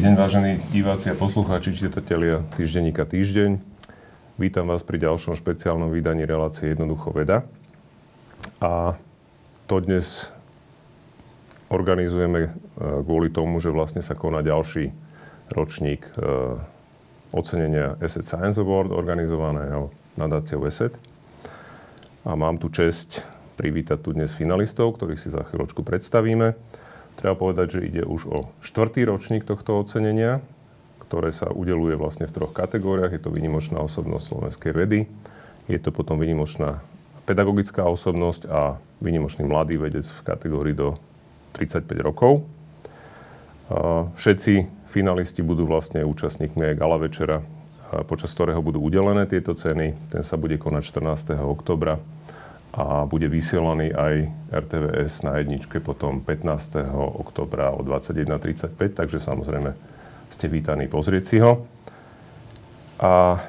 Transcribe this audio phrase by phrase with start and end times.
[0.00, 3.60] Dobrý deň, vážení diváci a poslucháči, čitatelia týždenníka Týždeň.
[4.40, 7.44] Vítam vás pri ďalšom špeciálnom vydaní relácie Jednoducho veda.
[8.64, 8.96] A
[9.68, 10.32] to dnes
[11.68, 14.88] organizujeme e, kvôli tomu, že vlastne sa koná ďalší
[15.52, 16.56] ročník e,
[17.36, 20.96] ocenenia Asset Science Award organizovaného nadáciou ESET.
[22.24, 23.20] A mám tu čest
[23.60, 26.56] privítať tu dnes finalistov, ktorých si za chvíľočku predstavíme.
[27.20, 30.40] Treba povedať, že ide už o štvrtý ročník tohto ocenenia,
[31.04, 33.12] ktoré sa udeluje vlastne v troch kategóriách.
[33.12, 35.04] Je to výnimočná osobnosť slovenskej vedy,
[35.68, 36.80] je to potom výnimočná
[37.28, 40.96] pedagogická osobnosť a výnimočný mladý vedec v kategórii do
[41.52, 42.48] 35 rokov.
[44.16, 47.44] Všetci finalisti budú vlastne účastníkmi aj gala večera,
[48.08, 49.94] počas ktorého budú udelené tieto ceny.
[50.08, 51.36] Ten sa bude konať 14.
[51.38, 52.00] oktobra
[52.70, 54.14] a bude vysielaný aj
[54.54, 56.86] RTVS na jedničke potom 15.
[57.18, 59.74] oktobra o 21.35, takže samozrejme
[60.30, 61.66] ste vítaní pozrieť si ho.
[63.02, 63.42] A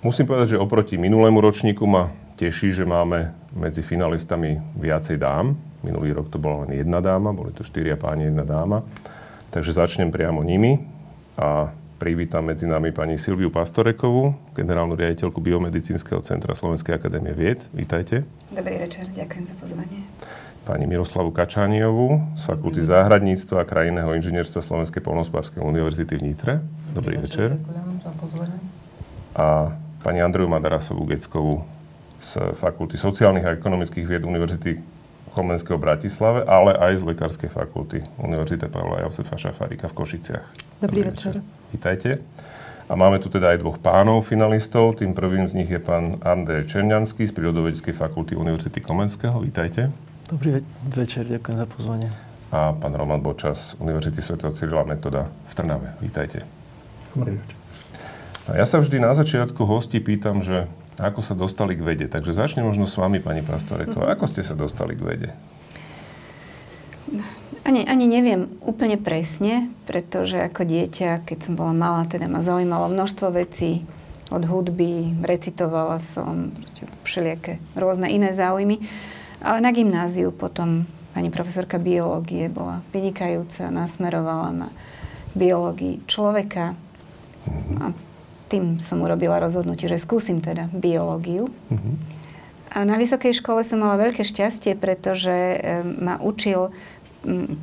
[0.00, 2.08] musím povedať, že oproti minulému ročníku ma
[2.40, 5.52] teší, že máme medzi finalistami viacej dám.
[5.84, 8.80] Minulý rok to bola len jedna dáma, boli to štyria páni, jedna dáma.
[9.52, 10.80] Takže začnem priamo nimi
[11.36, 11.68] a
[12.02, 17.62] privítam medzi nami pani Silviu Pastorekovú, generálnu riaditeľku Biomedicínskeho centra Slovenskej akadémie vied.
[17.70, 18.26] Vítajte.
[18.50, 20.02] Dobrý večer, ďakujem za pozvanie.
[20.66, 26.52] Pani Miroslavu Kačániovú z Fakulty záhradníctva a krajinného inžinierstva Slovenskej polnospárskej univerzity v Nitre.
[26.90, 27.48] Dobrý, Dobrý večer.
[27.54, 28.58] Ďakujem za pozvanie.
[29.38, 29.70] A
[30.02, 31.62] pani Andreju Madarasovú Geckovú
[32.18, 34.82] z Fakulty sociálnych a ekonomických vied Univerzity
[35.32, 40.46] Komenského Bratislave, ale aj z Lekárskej fakulty Univerzity Pavla Josefa Šafárika v Košiciach.
[40.78, 41.34] Dobrý, Dobrý večer.
[41.40, 41.70] večer.
[41.72, 42.10] Vítajte.
[42.90, 45.00] A máme tu teda aj dvoch pánov finalistov.
[45.00, 49.40] Tým prvým z nich je pán Andrej Černianský z Prírodovedeckej fakulty Univerzity Komenského.
[49.40, 49.88] Vítajte.
[50.28, 50.60] Dobrý
[50.92, 52.08] večer, ďakujem za pozvanie.
[52.52, 54.36] A pán Roman Bočas z Univerzity Sv.
[54.52, 55.96] Cyrila Metoda v Trnave.
[56.04, 56.44] Vítajte.
[57.16, 57.56] Dobrý večer.
[58.52, 60.66] A ja sa vždy na začiatku hosti pýtam, že
[61.00, 62.06] ako sa dostali k vede.
[62.08, 64.12] Takže začnem možno s vami, pani Pastoreková.
[64.12, 65.28] Ako ste sa dostali k vede?
[67.62, 72.90] Ani, ani neviem úplne presne, pretože ako dieťa, keď som bola malá, teda ma zaujímalo
[72.90, 73.86] množstvo vecí
[74.34, 76.50] od hudby, recitovala som
[77.06, 78.82] všelijaké rôzne iné záujmy.
[79.38, 84.68] Ale na gymnáziu potom pani profesorka biológie bola vynikajúca, nasmerovala ma
[85.38, 86.74] biológii človeka.
[87.78, 87.84] A
[88.52, 91.48] tým som urobila rozhodnutie, že skúsim teda biológiu.
[91.72, 91.94] Mm-hmm.
[92.76, 96.72] A na vysokej škole som mala veľké šťastie, pretože ma učil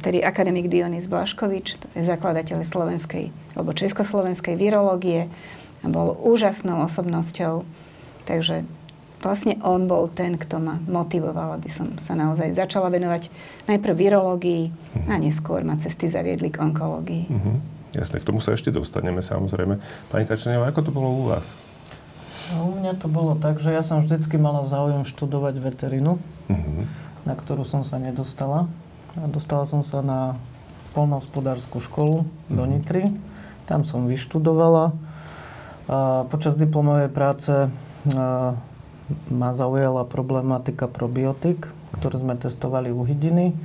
[0.02, 5.28] tedy akademik Dionys Blaškovič, to je zakladateľ slovenskej alebo československej virológie
[5.84, 7.68] bol úžasnou osobnosťou.
[8.24, 8.64] Takže
[9.20, 13.28] vlastne on bol ten, kto ma motivoval, aby som sa naozaj začala venovať
[13.68, 14.64] najprv virológii
[15.12, 17.26] a neskôr ma cesty zaviedli k onkológii.
[17.28, 17.60] Uh-huh.
[17.94, 19.82] Jasne, k tomu sa ešte dostaneme samozrejme.
[20.14, 21.46] Pani Kačanová, ako to bolo u vás?
[22.54, 26.18] No, u mňa to bolo tak, že ja som vždycky mala záujem študovať veterinu,
[26.50, 26.86] uh-huh.
[27.26, 28.70] na ktorú som sa nedostala.
[29.18, 30.38] A dostala som sa na
[30.94, 32.56] polnohospodárskú školu mm-hmm.
[32.58, 32.70] do mhm.
[32.70, 33.04] Nitry.
[33.70, 34.94] Tam som vyštudovala.
[35.90, 37.54] A počas diplomovej práce
[39.30, 41.66] ma zaujala problematika probiotik,
[41.98, 43.58] ktorú sme testovali u hydiny.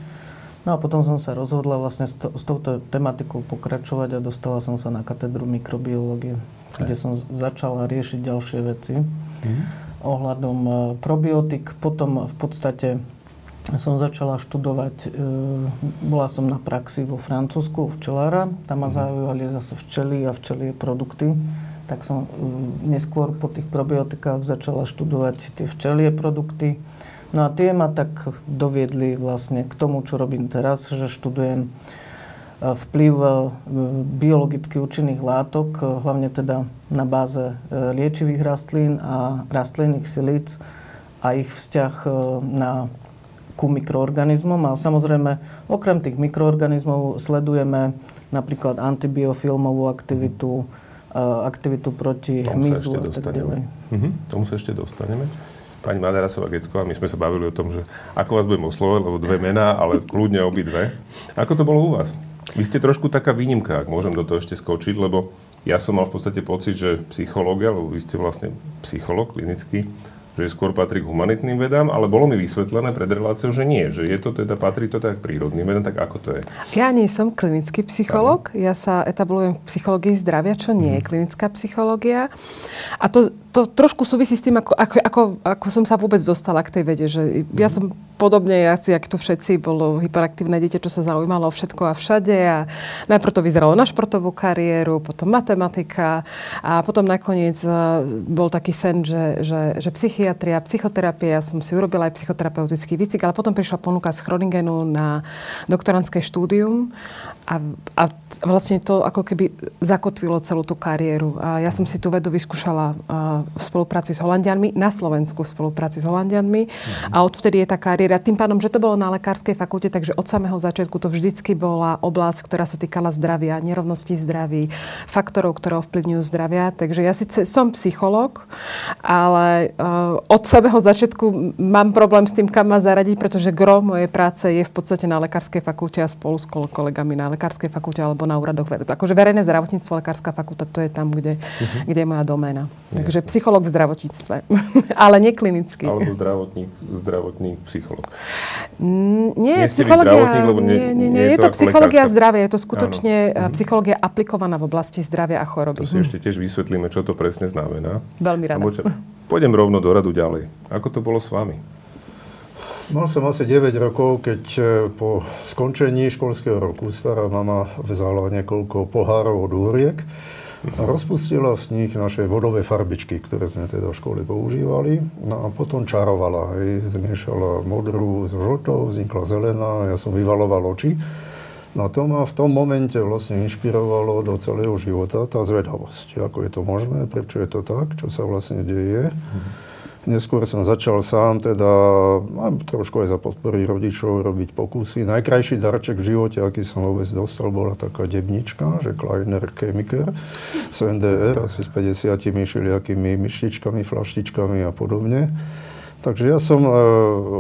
[0.64, 4.64] No a potom som sa rozhodla vlastne s, to, s touto tematikou pokračovať a dostala
[4.64, 6.40] som sa na katedru mikrobiológie,
[6.80, 9.62] kde som začala riešiť ďalšie veci mm.
[10.00, 10.58] ohľadom
[11.04, 11.76] probiotik.
[11.84, 12.96] Potom v podstate
[13.80, 15.18] som začala študovať, e,
[16.04, 18.94] bola som na praxi vo Francúzsku, včelára, tam ma mhm.
[18.94, 21.32] zaujali zase včely a včelie produkty.
[21.88, 22.28] Tak som e,
[22.88, 26.76] neskôr po tých probiotikách začala študovať tie včelie produkty.
[27.34, 31.68] No a tie ma tak doviedli vlastne k tomu, čo robím teraz, že študujem e,
[32.62, 33.14] vplyv
[34.22, 36.62] biologicky účinných látok, hlavne teda
[36.94, 40.62] na báze liečivých rastlín a rastlinných silíc
[41.26, 42.06] a ich vzťah
[42.54, 42.86] na
[43.54, 45.30] ku mikroorganizmom, ale samozrejme
[45.70, 47.94] okrem tých mikroorganizmov sledujeme
[48.34, 50.66] napríklad antibiofilmovú aktivitu,
[51.46, 53.60] aktivitu proti hmyzu a tak ďalej.
[53.94, 55.30] Mhm, tomu sa ešte dostaneme.
[55.84, 57.84] Pani Madarasová Gecková, my sme sa bavili o tom, že
[58.16, 60.96] ako vás budem oslovať, lebo dve mená, ale kľudne obidve.
[61.36, 62.16] Ako to bolo u vás?
[62.56, 65.36] Vy ste trošku taká výnimka, ak môžem do toho ešte skočiť, lebo
[65.68, 69.84] ja som mal v podstate pocit, že psychológia, lebo vy ste vlastne psychológ klinický,
[70.34, 74.02] že skôr patrí k humanitným vedám, ale bolo mi vysvetlené pred reláciou, že nie, že
[74.02, 76.40] je to teda, patrí to tak prírodným vedám, tak ako to je?
[76.74, 81.06] Ja nie som klinický psychológ, ja sa etablujem v psychológii zdravia, čo nie je mhm.
[81.06, 82.34] klinická psychológia.
[82.98, 86.66] A to to trošku súvisí s tým, ako, ako, ako, ako som sa vôbec dostala
[86.66, 87.06] k tej vede.
[87.06, 87.86] Že ja som
[88.18, 92.34] podobne, asi, ako tu všetci, bolo hyperaktívne dieťa, čo sa zaujímalo o všetko a všade.
[92.34, 92.66] A
[93.06, 96.26] najprv to vyzeralo na športovú kariéru, potom matematika
[96.66, 97.70] a potom nakoniec e,
[98.26, 99.90] bol taký sen, že, že, že
[100.24, 101.36] psychiatria, psychoterapia.
[101.36, 105.20] Ja som si urobila aj psychoterapeutický výcik, ale potom prišla ponuka z Chroningenu na
[105.68, 106.88] doktorantské štúdium
[107.44, 107.60] a,
[108.00, 108.04] a
[108.40, 109.52] vlastne to ako keby
[109.84, 111.36] zakotvilo celú tú kariéru.
[111.38, 112.96] A ja som si tú vedu vyskúšala
[113.52, 116.66] v spolupráci s Holandianmi, na Slovensku v spolupráci s Holandianmi.
[117.12, 118.16] A odvtedy je tá kariéra.
[118.16, 122.00] Tým pádom, že to bolo na lekárskej fakulte, takže od samého začiatku to vždycky bola
[122.00, 124.72] oblasť, ktorá sa týkala zdravia, nerovnosti zdraví,
[125.04, 126.72] faktorov, ktoré ovplyvňujú zdravia.
[126.72, 128.48] Takže ja síce som psycholog,
[129.04, 134.08] ale uh, od samého začiatku mám problém s tým, kam ma zaradiť, pretože gro mojej
[134.08, 138.24] práce je v podstate na lekárskej fakulte a spolu s kolegami na lekárskej fakulte alebo
[138.24, 138.66] na úradoch.
[138.70, 141.84] Akože verejné zdravotníctvo, lekárska fakulta, to je tam, kde, uh-huh.
[141.90, 142.70] kde je moja doména.
[142.94, 144.34] Takže psycholog v zdravotníctve,
[145.04, 145.84] ale neklinicky.
[145.84, 146.70] Alebo zdravotník,
[147.04, 148.06] zdravotník, psycholog.
[148.78, 152.40] Mm, nie, nie psychológia, lebo nie, nie, nie, nie, je, je to, to psychológia zdravia,
[152.46, 153.14] je to skutočne.
[153.34, 153.52] Mhm.
[153.54, 155.82] psychológia aplikovaná v oblasti zdravia a choroby.
[155.82, 158.00] To si ešte tiež vysvetlíme, čo to presne znamená.
[158.22, 158.62] Veľmi rada.
[158.70, 158.82] Čo,
[159.26, 160.46] pôjdem rovno do radu ďalej.
[160.70, 161.58] Ako to bolo s vami?
[162.92, 168.92] Mal som asi 9 rokov, keď e, po skončení školského roku stará mama vzala niekoľko
[168.92, 170.04] pohárov od úriek
[170.76, 175.00] a rozpustila v nich naše vodové farbičky, ktoré sme teda v škole používali.
[175.24, 181.00] No a potom čarovala, hej, zmiešala modrú s žltou, vznikla zelená, ja som vyvaloval oči.
[181.72, 186.20] No to ma v tom momente vlastne inšpirovalo do celého života tá zvedavosť.
[186.20, 189.08] Ako je to možné, prečo je to tak, čo sa vlastne deje.
[189.08, 189.63] Mm-hmm.
[190.04, 191.72] Neskôr som začal sám teda,
[192.68, 195.08] trošku aj za podpory rodičov, robiť pokusy.
[195.08, 200.12] Najkrajší darček v živote, aký som vôbec dostal, bola taká debnička, že Kleiner Chemiker
[200.68, 205.32] z NDR, asi s 50 všelijakými myštičkami, flaštičkami a podobne.
[206.04, 206.72] Takže ja som e,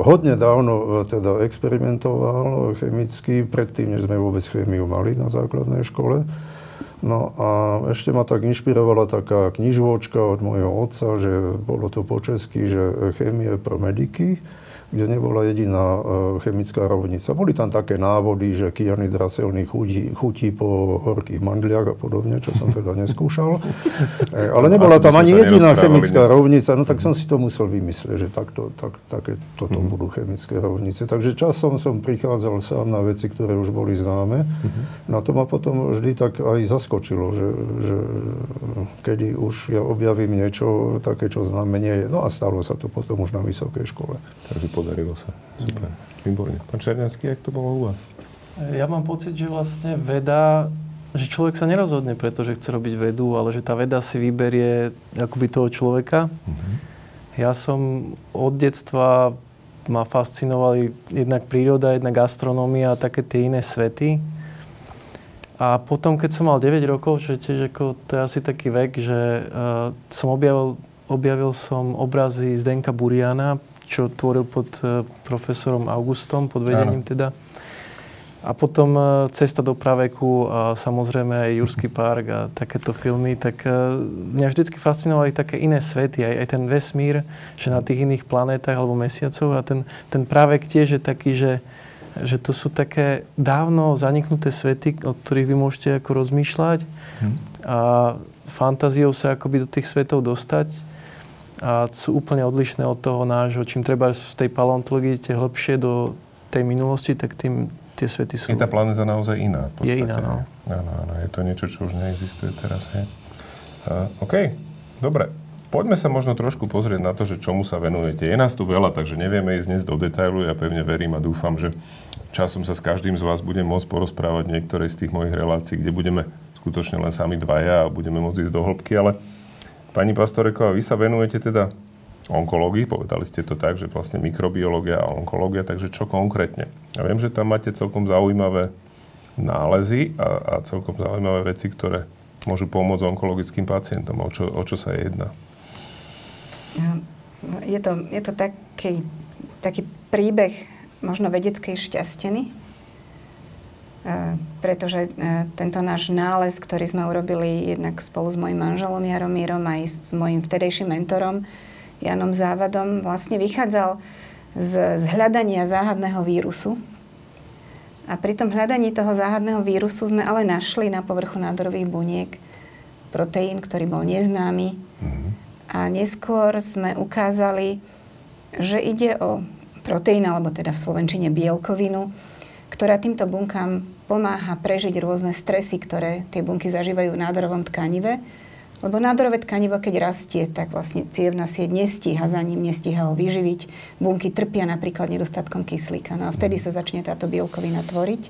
[0.08, 6.24] hodne dávno e, teda experimentoval chemicky, predtým, než sme vôbec chemiu mali na základnej škole.
[7.02, 7.48] No a
[7.90, 13.14] ešte ma tak inšpirovala taká knižôčka od môjho otca, že bolo to po česky, že
[13.18, 14.38] chémie pro mediky
[14.94, 16.02] kde nebola jediná e,
[16.46, 17.34] chemická rovnica.
[17.34, 22.70] Boli tam také návody, že kianidraselný chutí, chutí po horkých mandliach a podobne, čo som
[22.70, 23.58] teda neskúšal.
[24.34, 28.16] E, ale nebola tam ani jediná chemická rovnica, no tak som si to musel vymyslieť,
[28.18, 29.86] že takto, tak, také, toto mm.
[29.90, 31.06] budú chemické rovnice.
[31.06, 34.44] Takže časom som prichádzal sám na veci, ktoré už boli známe.
[34.44, 34.84] Mm-hmm.
[35.10, 37.48] Na to ma potom vždy tak aj zaskočilo, že,
[37.82, 37.96] že
[39.02, 42.06] kedy už ja objavím niečo také, čo známe nie je.
[42.10, 44.16] No a stalo sa to potom už na vysokej škole.
[44.50, 45.32] Takže podarilo sa.
[45.56, 45.88] Super.
[46.28, 46.60] Výborne.
[46.68, 47.98] Pán Černianský, jak to bolo u vás?
[48.76, 50.70] Ja mám pocit, že vlastne veda,
[51.16, 54.94] že človek sa nerozhodne preto, že chce robiť vedu, ale že tá veda si vyberie
[55.18, 56.30] akoby toho človeka.
[56.30, 56.74] Mm-hmm.
[57.34, 59.34] Ja som od detstva
[59.90, 64.22] ma fascinovali jednak príroda, jednak astronómia a také tie iné svety.
[65.58, 68.70] A potom, keď som mal 9 rokov, čo je tiež ako, to je asi taký
[68.70, 69.18] vek, že
[69.50, 76.64] uh, som objavil, objavil som obrazy Zdenka Buriana, čo tvoril pod e, profesorom Augustom, pod
[76.64, 77.08] vedením Áno.
[77.08, 77.26] teda.
[78.44, 79.02] A potom e,
[79.32, 83.70] Cesta do praveku a samozrejme aj Jurský park a takéto filmy, tak e,
[84.36, 87.24] mňa vždycky fascinovali také iné svety, aj, aj ten vesmír,
[87.56, 91.64] že na tých iných planétach alebo mesiacoch a ten, ten právek tiež je taký, že,
[92.20, 96.84] že to sú také dávno zaniknuté svety, od ktorých vy môžete ako rozmýšľať
[97.24, 97.34] hm.
[97.64, 97.78] a
[98.44, 100.93] fantáziou sa akoby do tých svetov dostať
[101.62, 103.62] a sú úplne odlišné od toho nášho.
[103.62, 106.18] Čím treba v tej paleontológii idete hlbšie do
[106.50, 108.46] tej minulosti, tak tým tie svety sú...
[108.50, 110.02] Je tá planéta naozaj iná v podstate.
[110.02, 110.34] Je iná, no.
[110.66, 111.12] Áno, áno.
[111.22, 112.90] Je to niečo, čo už neexistuje teraz.
[112.90, 113.02] Je.
[113.86, 114.50] Uh, OK,
[114.98, 115.30] dobre.
[115.70, 118.22] Poďme sa možno trošku pozrieť na to, že čomu sa venujete.
[118.30, 120.46] Je nás tu veľa, takže nevieme ísť dnes do detailu.
[120.46, 121.74] Ja pevne verím a dúfam, že
[122.30, 125.74] časom sa s každým z vás budem môcť porozprávať v niektorej z tých mojich relácií,
[125.82, 126.22] kde budeme
[126.62, 129.18] skutočne len sami dvaja a budeme môcť ísť do hĺbky, ale
[129.94, 131.70] Pani Pastoreková, vy sa venujete teda
[132.26, 136.66] onkológii, povedali ste to tak, že vlastne mikrobiológia a onkológia, takže čo konkrétne?
[136.98, 138.74] Ja viem, že tam máte celkom zaujímavé
[139.38, 142.10] nálezy a, a celkom zaujímavé veci, ktoré
[142.42, 144.18] môžu pomôcť onkologickým pacientom.
[144.18, 145.30] O čo, o čo sa jedná?
[147.62, 149.06] Je to, je to taký,
[149.62, 150.66] taký príbeh
[151.06, 152.63] možno vedeckej šťasteny, E,
[154.60, 159.80] pretože e, tento náš nález, ktorý sme urobili jednak spolu s mojim manželom Jaromírom aj
[159.88, 161.48] s mojim vtedejším mentorom
[162.04, 163.96] Janom Závadom, vlastne vychádzal
[164.52, 166.76] z, z hľadania záhadného vírusu.
[168.04, 172.30] A pri tom hľadaní toho záhadného vírusu sme ale našli na povrchu nádorových buniek
[173.08, 174.76] proteín, ktorý bol neznámy.
[174.76, 175.30] Mm-hmm.
[175.72, 177.80] A A neskôr sme ukázali,
[178.60, 179.40] že ide o
[179.80, 182.12] proteín, alebo teda v slovenčine bielkovinu,
[182.68, 188.20] ktorá týmto bunkám pomáha prežiť rôzne stresy, ktoré tie bunky zažívajú v nádorovom tkanive.
[188.84, 193.72] Lebo nádorové tkanivo, keď rastie, tak vlastne cievna sieť nestíha za ním, nestíha ho vyživiť.
[193.96, 196.20] Bunky trpia napríklad nedostatkom kyslíka.
[196.20, 198.28] No a vtedy sa začne táto bielkovina tvoriť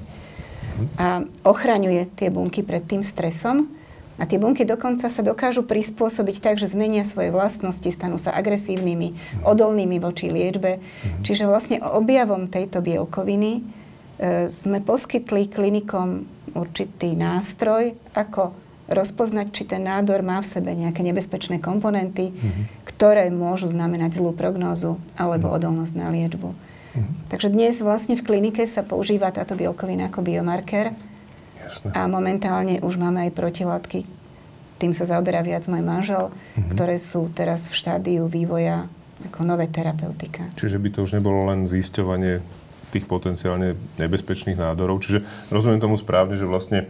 [0.99, 3.67] a ochraňuje tie bunky pred tým stresom.
[4.15, 9.43] A tie bunky dokonca sa dokážu prispôsobiť tak, že zmenia svoje vlastnosti, stanú sa agresívnymi,
[9.43, 10.79] odolnými voči liečbe.
[11.27, 13.83] Čiže vlastne objavom tejto bielkoviny
[14.49, 18.55] sme poskytli klinikom určitý nástroj, ako
[18.89, 22.85] rozpoznať, či ten nádor má v sebe nejaké nebezpečné komponenty, mm-hmm.
[22.85, 25.59] ktoré môžu znamenať zlú prognózu alebo mm-hmm.
[25.59, 26.49] odolnosť na liečbu.
[26.53, 27.15] Mm-hmm.
[27.33, 30.93] Takže dnes vlastne v klinike sa používa táto bielkovina ako biomarker
[31.65, 31.91] Jasne.
[31.97, 34.05] a momentálne už máme aj protilátky.
[34.77, 36.71] Tým sa zaoberá viac môj manžel, mm-hmm.
[36.77, 38.85] ktoré sú teraz v štádiu vývoja
[39.33, 40.53] ako nové terapeutika.
[40.61, 42.45] Čiže by to už nebolo len zisťovanie
[42.95, 45.03] tých potenciálne nebezpečných nádorov.
[45.03, 46.87] Čiže rozumiem tomu správne, že vlastne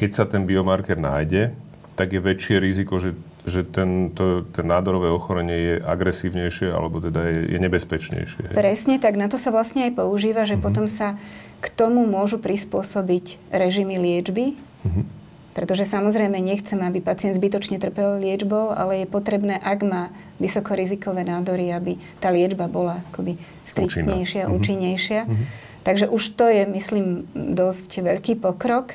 [0.00, 1.52] keď sa ten biomarker nájde,
[1.92, 3.12] tak je väčšie riziko, že,
[3.44, 8.56] že ten, to, ten nádorové ochorenie je agresívnejšie alebo teda je, je nebezpečnejšie.
[8.56, 10.64] Presne, tak na to sa vlastne aj používa, že mm-hmm.
[10.64, 11.20] potom sa
[11.60, 15.19] k tomu môžu prispôsobiť režimy liečby, mm-hmm.
[15.50, 21.74] Pretože samozrejme nechcem, aby pacient zbytočne trpel liečbou, ale je potrebné, ak má vysokorizikové nádory,
[21.74, 23.34] aby tá liečba bola akoby
[23.66, 24.56] striktnejšia, mm-hmm.
[24.56, 25.20] účinnejšia.
[25.26, 25.46] Mm-hmm.
[25.80, 28.94] Takže už to je, myslím, dosť veľký pokrok.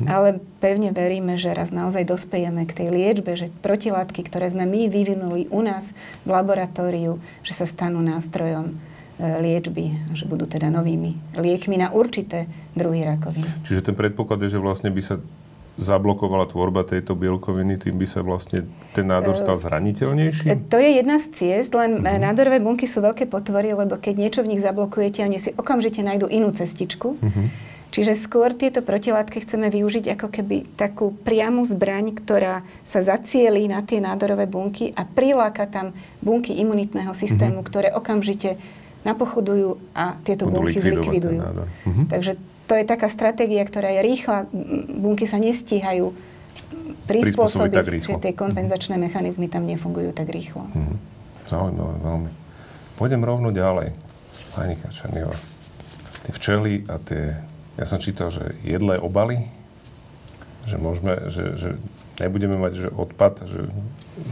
[0.00, 0.06] Mhm.
[0.08, 0.28] Ale
[0.58, 5.52] pevne veríme, že raz naozaj dospejeme k tej liečbe, že protilátky, ktoré sme my vyvinuli
[5.52, 5.92] u nás
[6.24, 8.74] v laboratóriu, že sa stanú nástrojom e,
[9.20, 13.68] liečby, že budú teda novými liekmi na určité druhy rakoviny.
[13.68, 15.20] Čiže ten predpoklad je, že vlastne by sa
[15.80, 20.46] zablokovala tvorba tejto bielkoviny, tým by sa vlastne ten nádor stal e, zraniteľnejší?
[20.48, 22.20] E, to je jedna z ciest, len uh-huh.
[22.20, 26.28] nádorové bunky sú veľké potvory, lebo keď niečo v nich zablokujete, oni si okamžite nájdú
[26.28, 27.16] inú cestičku.
[27.16, 27.46] Uh-huh.
[27.92, 33.84] Čiže skôr tieto protilátky chceme využiť ako keby takú priamu zbraň, ktorá sa zacielí na
[33.84, 35.92] tie nádorové bunky a priláka tam
[36.24, 37.68] bunky imunitného systému, mm-hmm.
[37.68, 38.56] ktoré okamžite
[39.04, 41.40] napochodujú a tieto Budú bunky zlikvidujú.
[41.44, 42.06] Mm-hmm.
[42.08, 42.32] Takže
[42.72, 44.48] to je taká stratégia, ktorá je rýchla,
[44.96, 46.16] bunky sa nestíhajú
[47.04, 50.64] prispôsobiť, že tie kompenzačné mechanizmy tam nefungujú tak rýchlo.
[50.72, 50.96] Mm-hmm.
[51.52, 52.30] Zaujímavé, veľmi.
[52.96, 53.92] Pôjdem rovno ďalej.
[54.56, 55.36] Pani Kačaniová,
[56.24, 57.36] tie včely a tie
[57.76, 59.48] ja som čítal, že jedlé obaly,
[60.64, 61.70] že môžeme, že, že
[62.24, 63.68] nebudeme mať že odpad, že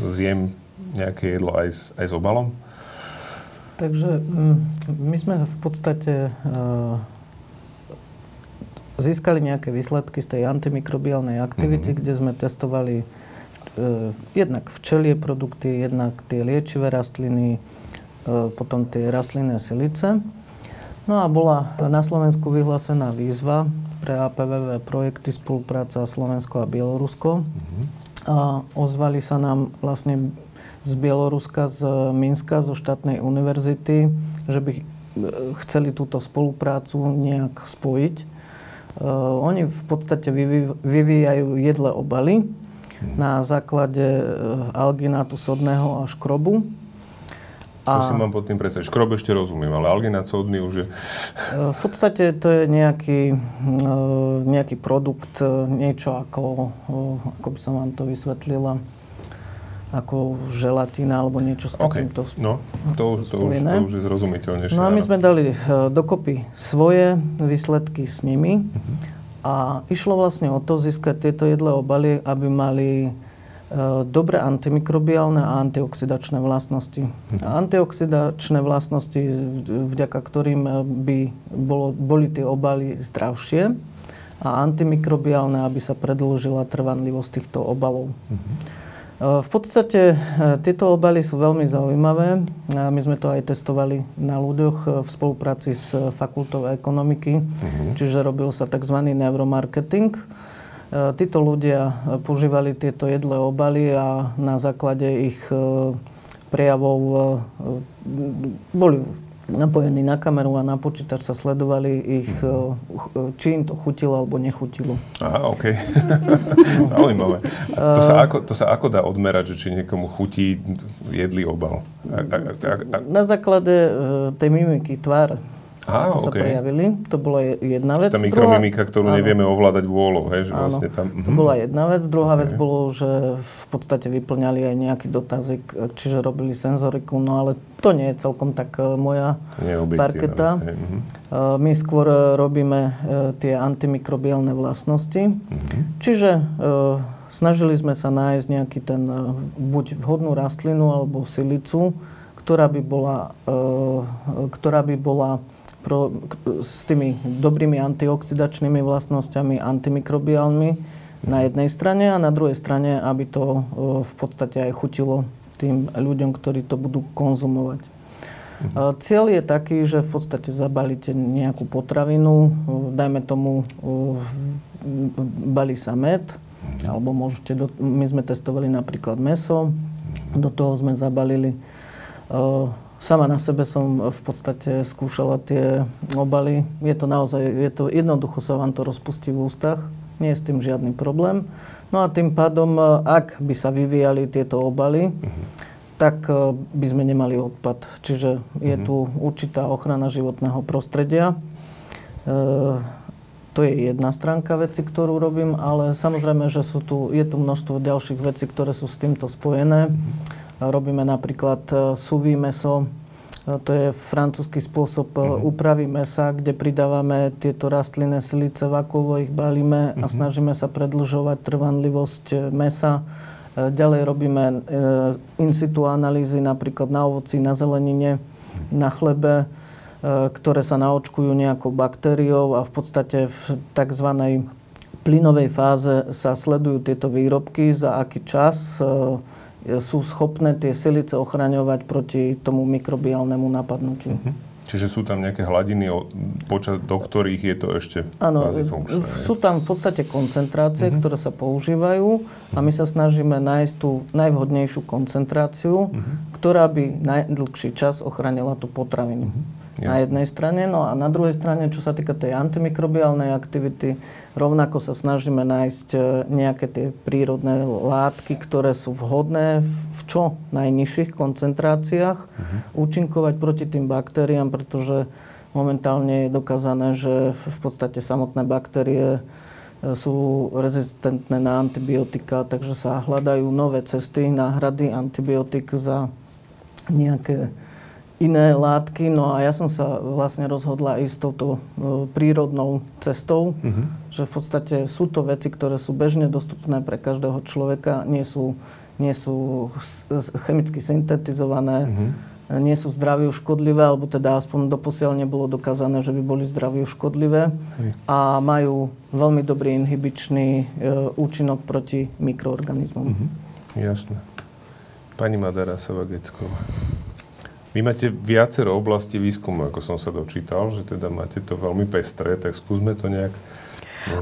[0.08, 0.56] zjem
[0.96, 2.56] nejaké jedlo aj s, aj s obalom?
[3.80, 4.56] Takže mm,
[4.96, 7.00] my sme v podstate uh,
[9.00, 12.00] získali nejaké výsledky z tej antimikrobiálnej aktivity, mm-hmm.
[12.04, 19.58] kde sme testovali uh, jednak včelie produkty, jednak tie liečivé rastliny, uh, potom tie rastlinné
[19.58, 20.20] silice.
[21.08, 23.66] No a bola na Slovensku vyhlásená výzva
[24.00, 27.42] pre APVV projekty spolupráca Slovensko a Bielorusko.
[27.42, 27.84] Mm-hmm.
[28.28, 30.32] A ozvali sa nám vlastne
[30.84, 31.84] z Bieloruska, z
[32.16, 34.08] Minska, zo štátnej univerzity,
[34.48, 34.82] že by e,
[35.64, 38.16] chceli túto spoluprácu nejak spojiť.
[39.00, 40.28] Uh, oni v podstate
[40.84, 43.16] vyvíjajú jedle obaly mhm.
[43.16, 44.24] na základe e,
[44.76, 46.68] alginátu sodného a škrobu
[47.88, 47.96] a...
[47.96, 48.86] To si mám pod tým predstaviť.
[48.86, 50.86] Škrob ešte rozumiem, ale alginát sodný už je...
[51.56, 53.34] V podstate to je nejaký,
[54.44, 56.70] nejaký produkt, niečo ako,
[57.40, 58.76] ako by som vám to vysvetlila,
[59.90, 62.06] ako želatina alebo niečo s okay.
[62.06, 62.62] takýmto No,
[62.94, 64.76] to už, to, už, to už je zrozumiteľnejšie.
[64.78, 65.54] No a my sme dali
[65.90, 68.94] dokopy svoje výsledky s nimi uh-huh.
[69.42, 69.54] a
[69.90, 72.88] išlo vlastne o to získať tieto jedlé obaly, aby mali
[73.70, 77.06] E, dobré antimikrobiálne a antioxidačné vlastnosti.
[77.06, 77.46] Mhm.
[77.46, 79.22] Antioxidačné vlastnosti,
[79.70, 81.18] vďaka ktorým e, by
[81.54, 83.70] bolo, boli tie obaly zdravšie
[84.42, 88.10] a antimikrobiálne, aby sa predlžila trvanlivosť týchto obalov.
[88.26, 88.79] Mhm.
[89.20, 90.16] V podstate
[90.64, 92.40] tieto obaly sú veľmi zaujímavé.
[92.72, 98.00] My sme to aj testovali na ľuďoch v spolupráci s fakultou ekonomiky, uh-huh.
[98.00, 98.96] čiže robil sa tzv.
[98.96, 100.16] neuromarketing.
[100.90, 105.94] E, títo ľudia e, používali tieto jedlé obaly a na základe ich e,
[106.50, 106.98] prejavov
[108.74, 108.98] boli
[109.50, 112.30] napojení na kameru a na počítač sa sledovali ich,
[113.36, 114.94] či im to chutilo alebo nechutilo.
[115.18, 115.64] Aha, OK.
[116.94, 117.42] Zaujímavé.
[117.74, 120.62] A to, sa ako, to sa ako dá odmerať, že či niekomu chutí
[121.10, 121.82] jedlý obal?
[122.08, 122.96] A, a, a, a...
[123.04, 123.72] Na základe
[124.38, 125.38] tej mimiky tváre.
[125.90, 126.40] Á, ako sa okej.
[126.40, 126.84] prejavili.
[127.06, 128.08] To bola je- jedna vec.
[128.08, 129.16] Tá mikromimika, ktorú Áno.
[129.16, 131.06] nevieme ovládať vôľou, hej, že Áno, vlastne tam...
[131.10, 131.34] to Mhm.
[131.34, 132.02] bola jedna vec.
[132.04, 132.56] Druhá vec Ok.
[132.56, 135.62] bolo, že v podstate vyplňali aj nejaký dotazik,
[135.94, 139.36] čiže robili senzoriku, no ale to nie je celkom tak e, moja
[139.90, 140.56] parketa.
[140.56, 140.98] vec, mhm.
[141.26, 142.80] E, My skôr e, robíme
[143.36, 145.20] tie antimikrobiálne vlastnosti.
[145.28, 145.98] Mhm.
[145.98, 146.30] Čiže
[147.30, 149.02] snažili sme sa nájsť nejaký ten
[149.54, 151.94] buď vhodnú rastlinu alebo silicu,
[152.36, 153.52] ktorá by bola, e,
[154.50, 155.38] ktorá by bola
[155.80, 156.12] pro,
[156.60, 160.70] s tými dobrými antioxidačnými vlastnosťami, antimikrobiálmi
[161.20, 163.60] na jednej strane a na druhej strane, aby to e,
[164.04, 165.28] v podstate aj chutilo
[165.60, 167.80] tým ľuďom, ktorí to budú konzumovať.
[167.84, 167.88] E,
[169.04, 172.50] Cieľ je taký, že v podstate zabalíte nejakú potravinu, e,
[172.96, 174.60] dajme tomu, v-
[175.52, 176.24] balí sa med,
[176.84, 179.72] alebo môžete, do, my sme testovali napríklad meso,
[180.32, 181.52] do toho sme zabalili.
[181.52, 186.68] e, Sama na sebe som v podstate skúšala tie obaly.
[186.84, 189.80] Je to naozaj, je to jednoducho sa vám to rozpustí v ústach,
[190.20, 191.48] nie je s tým žiadny problém.
[191.90, 195.16] No a tým pádom, e, ak by sa vyvíjali tieto obaly,
[195.96, 197.88] tak e, by sme nemali odpad.
[198.04, 201.40] Čiže je tu určitá ochrana životného prostredia.
[202.28, 202.36] E,
[203.56, 207.82] to je jedna stránka veci, ktorú robím, ale samozrejme, že sú tu, je tu množstvo
[207.82, 209.90] ďalších vecí, ktoré sú s týmto spojené.
[210.60, 212.86] Robíme napríklad e, suvý meso,
[213.50, 219.96] E, to je francúzsky spôsob úpravy mesa, kde pridávame tieto rastlinné silice, vakuovo ich balíme
[219.96, 223.02] a snažíme sa predlžovať trvanlivosť mesa.
[223.58, 224.44] Ďalej robíme
[225.42, 228.22] in situ analýzy napríklad na ovoci, na zelenine,
[228.70, 229.50] na chlebe,
[230.06, 234.08] ktoré sa naočkujú nejakou baktériou a v podstate v tzv.
[235.02, 238.78] plynovej fáze sa sledujú tieto výrobky, za aký čas
[239.66, 244.16] sú schopné tie silice ochraňovať proti tomu mikrobiálnemu napadnutiu.
[244.70, 245.90] Čiže sú tam nejaké hladiny,
[246.46, 248.46] počas do ktorých je to ešte Áno,
[249.18, 252.22] sú tam v podstate koncentrácie, ktoré sa používajú
[252.54, 255.90] a my sa snažíme nájsť tú najvhodnejšiu koncentráciu,
[256.38, 259.34] ktorá by najdlhší čas ochránila tú potravinu.
[259.80, 260.00] Na Jasné.
[260.04, 263.96] jednej strane, no a na druhej strane, čo sa týka tej antimikrobiálnej aktivity,
[264.36, 271.16] rovnako sa snažíme nájsť e, nejaké tie prírodné látky, ktoré sú vhodné v čo najnižších
[271.16, 272.18] koncentráciách,
[272.76, 275.08] účinkovať proti tým baktériám, pretože
[275.56, 283.00] momentálne je dokázané, že v podstate samotné baktérie e, sú rezistentné na antibiotika, takže sa
[283.00, 286.12] hľadajú nové cesty, náhrady antibiotik za
[286.92, 287.48] nejaké
[288.20, 289.08] iné látky.
[289.08, 291.58] No a ja som sa vlastne rozhodla ísť touto e,
[292.12, 293.56] prírodnou cestou,
[294.12, 298.60] že v podstate sú to veci, ktoré sú bežne dostupné pre každého človeka, nie sú,
[299.00, 299.68] nie sú
[300.44, 301.88] chemicky syntetizované,
[302.50, 307.54] nie sú zdraviu škodlivé, alebo teda aspoň doposiaľ nebolo dokázané, že by boli zdraviu škodlivé
[308.10, 310.64] a majú veľmi dobrý inhibičný e,
[311.16, 313.16] účinok proti mikroorganizmom.
[313.78, 314.18] Jasné.
[315.14, 316.58] Pani Madara Savagecková.
[317.70, 322.34] Vy máte viacero oblastí výskumu, ako som sa dočítal, že teda máte to veľmi pestré,
[322.34, 323.30] tak skúsme to nejak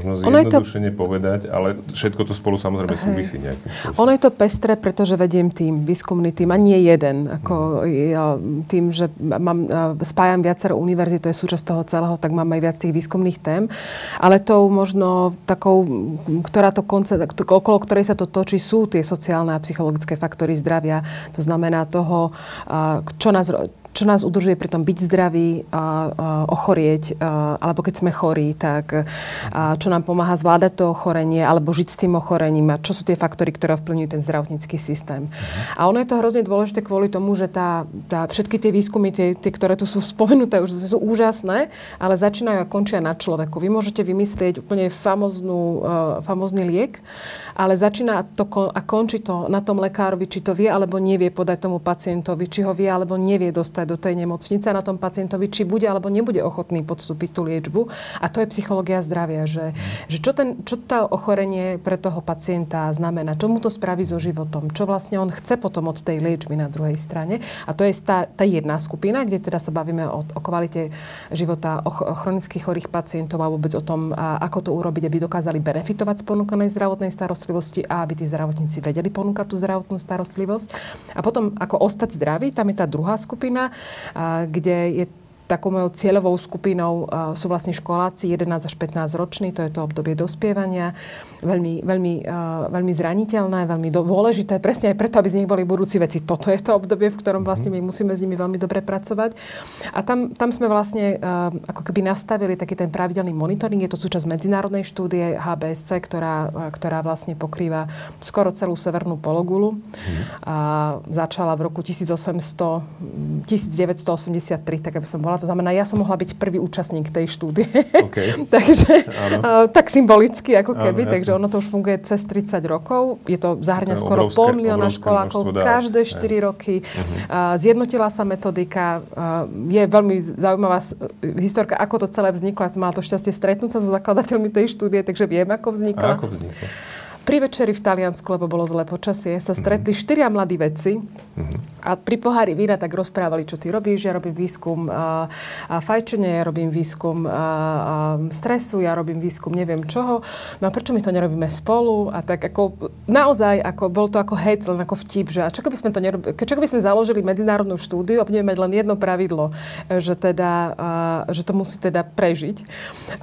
[0.03, 3.99] možno Ono je to- zjednodušene povedať, ale všetko to spolu samozrejme súvisí nejakým spôsobom.
[4.03, 7.31] Ono je to pestré, pretože vediem tým, výskumný tým, a nie jeden.
[7.31, 8.35] Ako ja,
[8.67, 9.71] tým, že mám,
[10.03, 13.71] spájam viacero univerzít, to je súčasť toho celého, tak mám aj viac tých výskumných tém.
[14.19, 15.87] Ale tou možno takou,
[16.43, 17.15] ktorá to konce,
[17.47, 21.01] okolo ktorej sa to točí, sú tie sociálne a psychologické faktory zdravia.
[21.35, 22.35] To znamená toho,
[23.15, 23.47] čo nás
[23.93, 25.49] čo nás udržuje pri tom byť zdraví,
[26.49, 27.19] ochorieť,
[27.59, 29.05] alebo keď sme chorí, tak
[29.53, 33.19] čo nám pomáha zvládať to ochorenie, alebo žiť s tým ochorením a čo sú tie
[33.19, 35.27] faktory, ktoré ovplyvňujú ten zdravotnícky systém.
[35.75, 39.37] A ono je to hrozne dôležité kvôli tomu, že tá, tá, všetky tie výskumy, tie,
[39.37, 41.69] tie, ktoré tu sú spomenuté, už sú úžasné,
[42.01, 43.59] ale začínajú a končia na človeku.
[43.59, 45.81] Vy môžete vymyslieť úplne famoznú, uh,
[46.23, 47.03] famozný liek,
[47.59, 51.27] ale začína to ko- a končí to na tom lekárovi, či to vie alebo nevie
[51.31, 55.51] podať tomu pacientovi, či ho vie alebo nevie dostať do tej nemocnice na tom pacientovi,
[55.51, 57.81] či bude alebo nebude ochotný podstúpiť tú liečbu.
[58.19, 59.75] A to je psychológia zdravia, že,
[60.07, 64.17] že čo, ten, čo to ochorenie pre toho pacienta znamená, čo mu to spraví so
[64.17, 67.43] životom, čo vlastne on chce potom od tej liečby na druhej strane.
[67.67, 70.89] A to je tá, tá jedna skupina, kde teda sa bavíme o, o kvalite
[71.29, 75.59] života o chronických chorých pacientov a vôbec o tom, a ako to urobiť, aby dokázali
[75.59, 80.67] benefitovať z ponúkanej zdravotnej starostlivosti a aby tí zdravotníci vedeli ponúkať tú zdravotnú starostlivosť.
[81.15, 83.68] A potom, ako ostať zdraví, tam je tá druhá skupina,
[84.45, 85.05] kde je
[85.49, 90.13] takou mojou cieľovou skupinou sú vlastne školáci 11 až 15 roční, to je to obdobie
[90.13, 90.93] dospievania.
[91.39, 95.95] Veľmi, veľmi, uh, veľmi zraniteľné, veľmi dôležité, presne aj preto, aby z nich boli budúci
[95.95, 96.19] veci.
[96.19, 99.39] Toto je to obdobie, v ktorom vlastne my musíme s nimi veľmi dobre pracovať.
[99.95, 103.79] A tam, tam sme vlastne uh, ako keby nastavili taký ten pravidelný monitoring.
[103.87, 107.87] Je to súčasť medzinárodnej štúdie HBSC, ktorá, uh, ktorá vlastne pokrýva
[108.19, 109.79] skoro celú severnú pologulu.
[109.79, 110.23] Mm.
[110.43, 110.55] A
[111.07, 115.39] začala v roku 1800, 1983, tak aby som bola.
[115.39, 117.67] To znamená, ja som mohla byť prvý účastník tej štúdie.
[118.11, 118.35] Okay.
[118.55, 119.07] takže
[119.39, 121.07] uh, tak symbolicky ako keby.
[121.07, 123.21] Áno, takže ono to už funguje cez 30 rokov.
[123.25, 126.39] Je to zahrňa skoro obrovské, pol milióna školákov každé 4 ja.
[126.49, 126.75] roky.
[126.81, 127.55] Uh-huh.
[127.57, 129.01] zjednotila sa metodika.
[129.69, 130.79] Je veľmi zaujímavá
[131.39, 132.65] historka, ako to celé vzniklo.
[132.65, 136.07] Ja som mala to šťastie stretnúť sa so zakladateľmi tej štúdie, takže viem, ako vznikla.
[136.07, 136.67] A ako vznikla?
[137.29, 140.01] Pri večeri v Taliansku, lebo bolo zlé počasie, sa stretli mm-hmm.
[140.01, 141.85] štyria mladí vedci mm-hmm.
[141.85, 144.09] a pri pohári vína tak rozprávali, čo ty robíš.
[144.09, 145.29] Ja robím výskum a,
[145.69, 147.45] a fajčenia, ja robím výskum a, a
[148.33, 150.25] stresu, ja robím výskum neviem čoho.
[150.57, 152.09] No a prečo my to nerobíme spolu?
[152.09, 155.61] A tak ako naozaj, ako, bol to ako hec, len ako vtip, že a čo
[155.61, 158.97] keby sme to nerobili, čo keby sme založili medzinárodnú štúdiu a budeme mať len jedno
[158.97, 159.53] pravidlo,
[159.85, 160.89] že teda, a,
[161.29, 162.65] že to musí teda prežiť.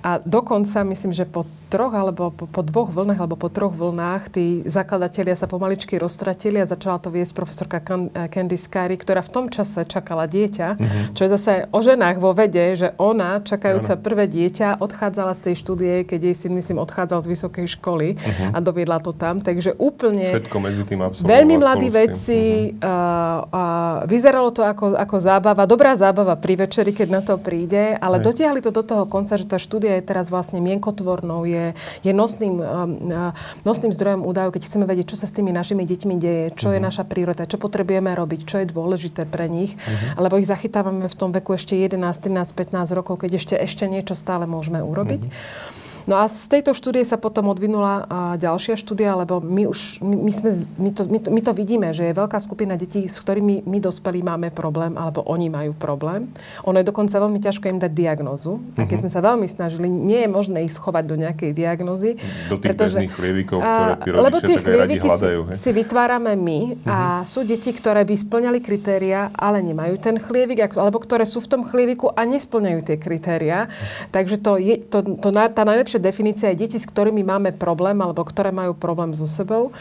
[0.07, 4.31] A dokonca myslím, že po troch alebo po, po dvoch vlnách alebo po troch vlnách
[4.31, 9.31] tí zakladatelia sa pomaličky roztratili a začala to viesť profesorka eh, Candy Skyry, ktorá v
[9.31, 11.03] tom čase čakala dieťa, mm-hmm.
[11.19, 14.03] čo je zase o ženách vo vede, že ona, čakajúca ano.
[14.03, 18.55] prvé dieťa, odchádzala z tej štúdie, keď jej syn, myslím, odchádzal z vysokej školy mm-hmm.
[18.55, 19.43] a doviedla to tam.
[19.43, 20.39] Takže úplne...
[20.39, 22.73] Všetko medzi tým Veľmi mladí vedci.
[22.73, 22.83] Mm-hmm.
[22.83, 27.99] Uh, uh, vyzeralo to ako, ako zábava, dobrá zábava pri večeri, keď na to príde,
[27.99, 28.25] ale Aj.
[28.25, 31.67] dotiahli to do toho konca, že tá štúdia je teraz vlastne mienkotvornou, je je,
[32.05, 32.65] je nosným, um,
[33.09, 33.33] uh,
[33.65, 36.77] nosným zdrojom údajov, keď chceme vedieť, čo sa s tými našimi deťmi deje, čo uh-huh.
[36.77, 36.87] je mhm.
[36.93, 40.21] naša príroda, čo potrebujeme robiť, čo je dôležité pre nich, uh-huh.
[40.21, 44.13] lebo ich zachytávame v tom veku ešte 11, 13, 15 rokov, keď ešte, ešte niečo
[44.13, 45.23] stále môžeme urobiť.
[45.27, 45.85] Uh-huh.
[46.07, 48.07] No a z tejto štúdie sa potom odvinula
[48.39, 52.07] ďalšia štúdia, lebo my už, my, sme, my, to, my, to, my to vidíme, že
[52.07, 56.31] je veľká skupina detí, s ktorými my dospelí máme problém, alebo oni majú problém.
[56.63, 58.63] Ono je dokonca veľmi ťažké im dať diagnozu.
[58.63, 58.79] Uh-huh.
[58.79, 59.03] A keď mhm.
[59.03, 62.11] sme sa veľmi snažili, nie je možné ich schovať do nejakej diagnozy.
[62.47, 64.57] Do tých pretože, bežných chlievikov, ktoré tí rodičia lebo tie
[65.03, 65.41] hľadajú.
[65.51, 66.87] Si, si vytvárame my uh-huh.
[66.87, 67.25] a mhm.
[67.27, 71.63] sú deti, ktoré by splňali kritéria, ale nemajú ten chlievik, alebo ktoré sú v tom
[71.67, 73.67] chlieviku a nesplňajú tie kritéria.
[73.67, 74.15] Uh-huh.
[74.15, 77.97] Takže to je, to, to, tá najlepšia najlepšia definícia je deti, s ktorými máme problém
[78.05, 79.73] alebo ktoré majú problém so sebou.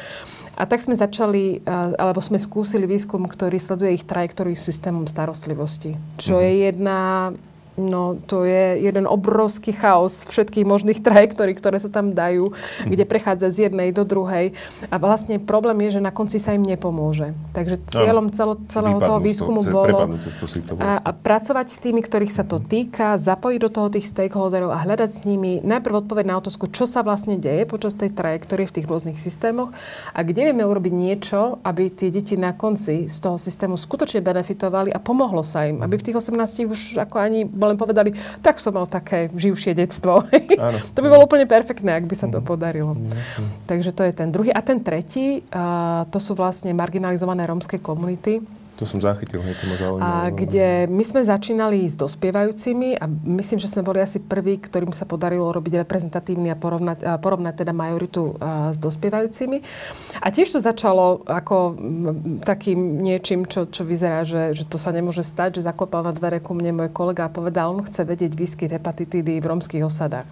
[0.56, 6.00] A tak sme začali, eh, alebo sme skúsili výskum, ktorý sleduje ich trajektóriu systémom starostlivosti.
[6.16, 6.48] Čo mm-hmm.
[6.48, 6.98] je jedna
[7.76, 12.90] No to je jeden obrovský chaos všetkých možných trajektórií, ktoré sa tam dajú, mm.
[12.92, 14.56] kde prechádza z jednej do druhej.
[14.88, 17.36] A vlastne problém je, že na konci sa im nepomôže.
[17.52, 19.98] Takže cieľom celo, celého toho výskumu to, bolo
[20.80, 24.80] a, a pracovať s tými, ktorých sa to týka, zapojiť do toho tých stakeholderov a
[24.80, 28.76] hľadať s nimi najprv odpoveď na otázku, čo sa vlastne deje počas tej trajektórie v
[28.80, 29.76] tých rôznych systémoch
[30.16, 34.96] a kde vieme urobiť niečo, aby tie deti na konci z toho systému skutočne benefitovali
[34.96, 35.84] a pomohlo sa im.
[35.84, 40.26] Aby v tých 18 už ako ani len povedali, tak som mal také živšie detstvo.
[40.58, 40.78] Áno.
[40.96, 42.46] to by bolo úplne perfektné, ak by sa to mhm.
[42.46, 42.94] podarilo.
[42.96, 43.48] Jasne.
[43.66, 44.50] Takže to je ten druhý.
[44.54, 48.42] A ten tretí, uh, to sú vlastne marginalizované rómske komunity
[48.76, 50.04] to som zachytil, hej, to ma zaujímalo.
[50.04, 54.92] A kde my sme začínali s dospievajúcimi a myslím, že sme boli asi prví, ktorým
[54.92, 59.64] sa podarilo robiť reprezentatívny a porovnať, a porovnať teda majoritu a, s dospievajúcimi.
[60.20, 64.92] A tiež to začalo ako m, takým niečím, čo, čo vyzerá, že, že to sa
[64.92, 68.36] nemôže stať, že zaklopal na dvere ku mne môj kolega a povedal, on chce vedieť
[68.36, 70.28] výskyt hepatitídy v romských osadách.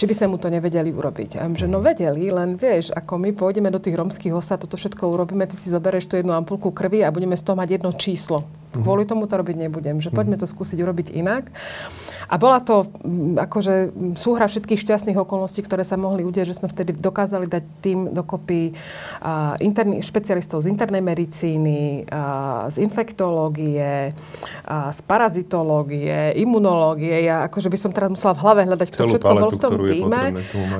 [0.00, 1.36] Či by sme mu to nevedeli urobiť.
[1.36, 5.04] A že no vedeli, len vieš, ako my pôjdeme do tých romských osad, toto všetko
[5.04, 8.46] urobíme, ty si zoberieš tú jednu ampulku krvi a budeme z toho mať jedno číslo.
[8.82, 9.98] Kvôli tomu to robiť nebudem.
[9.98, 11.50] Že poďme to skúsiť urobiť inak.
[12.28, 13.74] A bola to mm, akože
[14.20, 18.76] súhra všetkých šťastných okolností, ktoré sa mohli udiať, že sme vtedy dokázali dať tým dokopy
[18.76, 27.24] uh, interný, špecialistov z internej medicíny, uh, z infektológie, uh, z parazitológie, imunológie.
[27.24, 30.22] Ja akože by som teraz musela v hlave hľadať, kto všetko bol v tom týme.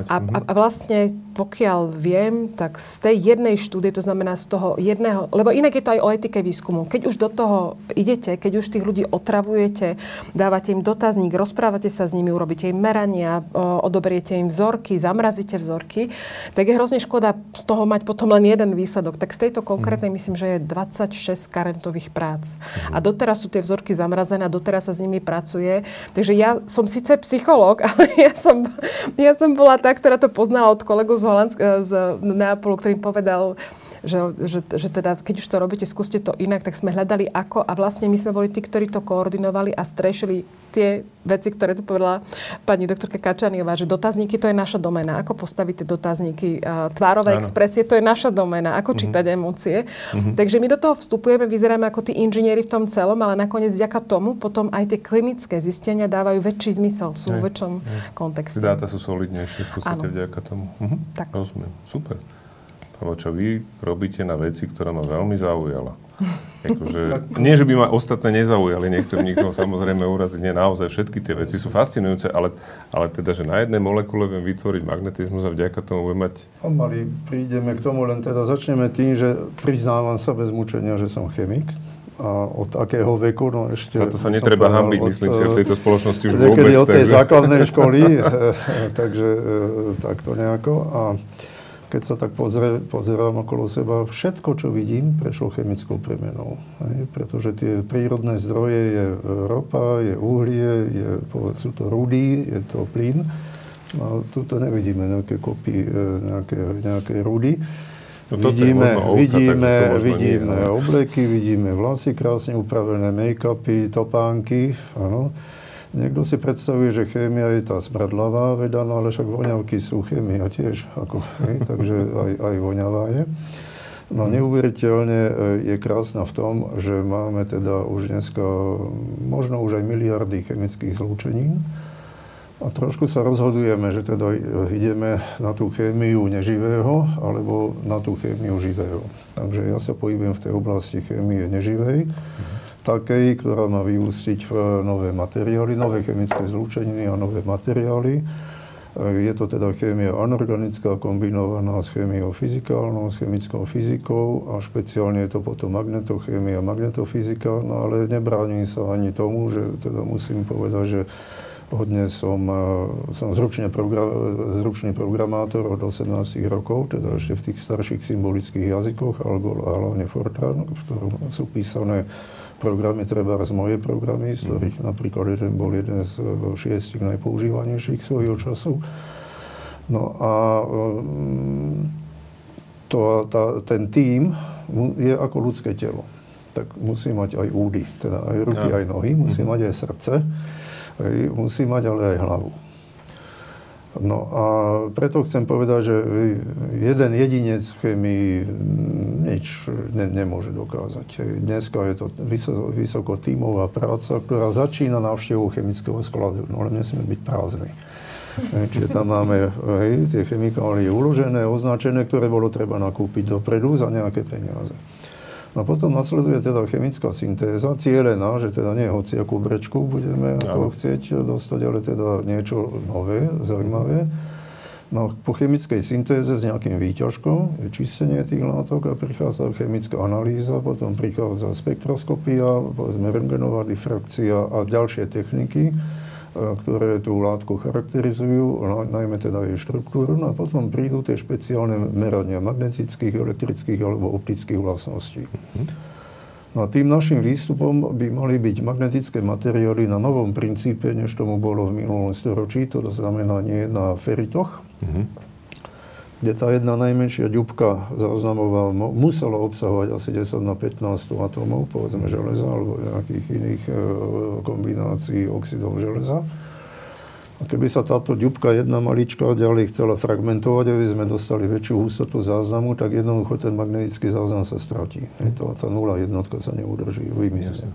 [0.05, 4.77] A, a, a vlastne, pokiaľ viem, tak z tej jednej štúdie, to znamená z toho
[4.77, 6.85] jedného, lebo inak je to aj o etike výskumu.
[6.85, 9.97] Keď už do toho idete, keď už tých ľudí otravujete,
[10.33, 16.09] dávate im dotazník, rozprávate sa s nimi, urobíte im merania, odoberiete im vzorky, zamrazíte vzorky,
[16.53, 19.17] tak je hrozne škoda z toho mať potom len jeden výsledok.
[19.17, 22.55] Tak z tejto konkrétnej myslím, že je 26 karentových prác.
[22.93, 25.83] A doteraz sú tie vzorky zamrazené a doteraz sa s nimi pracuje.
[26.13, 28.65] Takže ja som síce psychológ, ale ja som,
[29.15, 33.59] ja som bola tá, ktorá to poznala od kolegu z Holandska, z Neapolu, ktorý povedal,
[34.03, 37.63] že, že, že teda, keď už to robíte, skúste to inak, tak sme hľadali ako
[37.63, 41.81] a vlastne my sme boli tí, ktorí to koordinovali a strešili tie veci, ktoré tu
[41.81, 42.21] povedala
[42.61, 45.17] pani doktorka Kačaniová, že dotazníky to je naša domena.
[45.17, 46.61] Ako postavíte dotazníky?
[46.93, 47.41] Tvárové ano.
[47.41, 48.77] expresie to je naša domena.
[48.77, 49.01] Ako uh-huh.
[49.01, 49.89] čítať emócie?
[49.89, 50.37] Uh-huh.
[50.37, 53.99] Takže my do toho vstupujeme, vyzeráme ako tí inžinieri v tom celom, ale nakoniec vďaka
[54.05, 57.81] tomu potom aj tie klinické zistenia dávajú väčší zmysel, sú v väčšom
[58.13, 58.61] kontexte.
[58.61, 60.13] Dáta sú solidnejšie v podstate ano.
[60.13, 60.69] vďaka tomu.
[60.77, 61.01] Uh-huh.
[61.17, 61.33] Tak.
[61.33, 61.73] Rozumiem.
[61.89, 62.21] Super.
[62.99, 65.95] Lebo čo vy robíte na veci, ktorá ma veľmi zaujala.
[66.67, 71.31] Akože, nie, že by ma ostatné nezaujali, nechcem nikoho samozrejme uraziť, nie, naozaj všetky tie
[71.31, 72.51] veci sú fascinujúce, ale,
[72.91, 76.35] ale teda, že na jednej molekule viem vytvoriť magnetizmus a vďaka tomu budem mať...
[76.67, 81.31] Mali, prídeme k tomu, len teda začneme tým, že priznávam sa bez mučenia, že som
[81.31, 81.71] chemik,
[82.19, 83.95] a od akého veku, no ešte...
[83.95, 86.75] Na to sa netreba hambiť, myslím si, v tejto spoločnosti už vôbec.
[86.75, 87.15] Od tej takže...
[87.15, 88.01] základnej školy,
[88.99, 89.39] takže e,
[90.03, 90.73] takto nejako.
[90.91, 91.01] A
[91.89, 96.61] keď sa tak pozrie, pozerám okolo seba, všetko, čo vidím, prešlo chemickou premenou.
[96.85, 97.09] Hej?
[97.09, 99.05] Pretože tie prírodné zdroje je
[99.49, 101.09] ropa, je uhlie, je,
[101.57, 103.25] sú to rudy, je to plyn.
[103.97, 105.97] A tu nevidíme nejaké kopy, e,
[106.29, 107.57] nejaké, nejaké rudy.
[108.29, 110.77] No vidíme, ovca, vidíme, vidíme nie, no.
[110.77, 115.33] obleky, vidíme vlasy krásne upravené, make-upy, topánky, áno.
[115.89, 120.45] Niekto si predstavuje, že chémia je tá smradlavá veda, no ale však voňavky sú chémia
[120.45, 123.23] tiež, ako, hej, takže aj, aj voňavá je.
[124.13, 125.33] No neuveriteľne e,
[125.73, 128.41] je krásna v tom, že máme teda už dneska
[129.21, 131.61] možno už aj miliardy chemických zlúčenín.
[132.59, 134.35] A trošku sa rozhodujeme, že teda
[134.69, 139.01] ideme na tú chémiu neživého alebo na tú chémiu živého.
[139.33, 142.05] Takže ja sa pohybujem v tej oblasti chémie neživej.
[142.05, 148.23] Mhm takej, ktorá má vyústiť v nové materiály, nové chemické zlúčeniny a nové materiály.
[148.99, 155.37] Je to teda chémia anorganická kombinovaná s chémiou fyzikálnou, s chemickou fyzikou a špeciálne je
[155.37, 161.01] to potom magnetochémia, magnetofyzika, no ale nebránim sa ani tomu, že teda musím povedať, že
[161.69, 162.41] hodne som,
[163.13, 164.09] som zručný, program,
[164.57, 166.09] zručný programátor od 18
[166.49, 172.09] rokov, teda ešte v tých starších symbolických jazykoch, alebo hlavne Fortran, v ktorom sú písané
[172.59, 174.85] programy, treba z moje programy, z ktorých mm.
[174.85, 176.19] napríklad jeden bol jeden z
[176.59, 178.83] šiestich najpoužívanejších svojho času.
[179.89, 181.77] No a mm,
[182.91, 184.35] to, tá, ten tím
[184.99, 186.05] je ako ľudské telo.
[186.53, 189.49] Tak musí mať aj údy, teda aj ruky, aj nohy, musí mm.
[189.49, 190.13] mať aj srdce,
[191.31, 192.51] musí mať ale aj hlavu.
[193.99, 194.43] No a
[194.95, 195.95] preto chcem povedať, že
[196.79, 198.47] jeden jedinec chemii
[199.27, 201.19] nič ne, nemôže dokázať.
[201.43, 207.03] Dneska je to vysoko, vysoko tímová práca, ktorá začína návštevu chemického skladu, no ale nesmie
[207.03, 207.69] byť prázdny.
[208.71, 209.51] Čiže tam máme
[209.83, 214.71] hej, tie chemikálie uložené, označené, ktoré bolo treba nakúpiť dopredu za nejaké peniaze.
[215.59, 221.19] A potom nasleduje teda chemická syntéza, cieľená, že teda nie hociakú brečku budeme ako chcieť
[221.27, 224.07] dostať, ale teda niečo nové, zaujímavé.
[224.89, 230.63] No, po chemickej syntéze s nejakým výťažkom je čistenie tých látok a prichádza chemická analýza,
[230.63, 235.75] potom prichádza spektroskopia, povedzme rengenová difrakcia a ďalšie techniky,
[236.63, 242.39] ktoré tú látku charakterizujú, najmä teda jej štruktúru, no a potom prídu tie špeciálne merania
[242.39, 245.27] magnetických, elektrických alebo optických vlastností.
[246.57, 251.37] No a tým našim výstupom by mali byť magnetické materiály na novom princípe, než tomu
[251.37, 255.28] bolo v minulom storočí, to znamená nie na feritoch, mm-hmm
[256.19, 262.43] kde tá jedna najmenšia ďubka záznamová musela obsahovať asi 10 na 15 atómov, povedzme železa
[262.43, 263.73] alebo nejakých iných e,
[264.43, 266.27] kombinácií oxidov železa.
[267.39, 272.19] A keby sa táto ďubka jedna malička ďalej chcela fragmentovať, aby sme dostali väčšiu hustotu
[272.19, 275.07] záznamu, tak jednoducho ten magnetický záznam sa stratí.
[275.23, 277.71] Je to, tá nula jednotka sa neudrží, vymizne.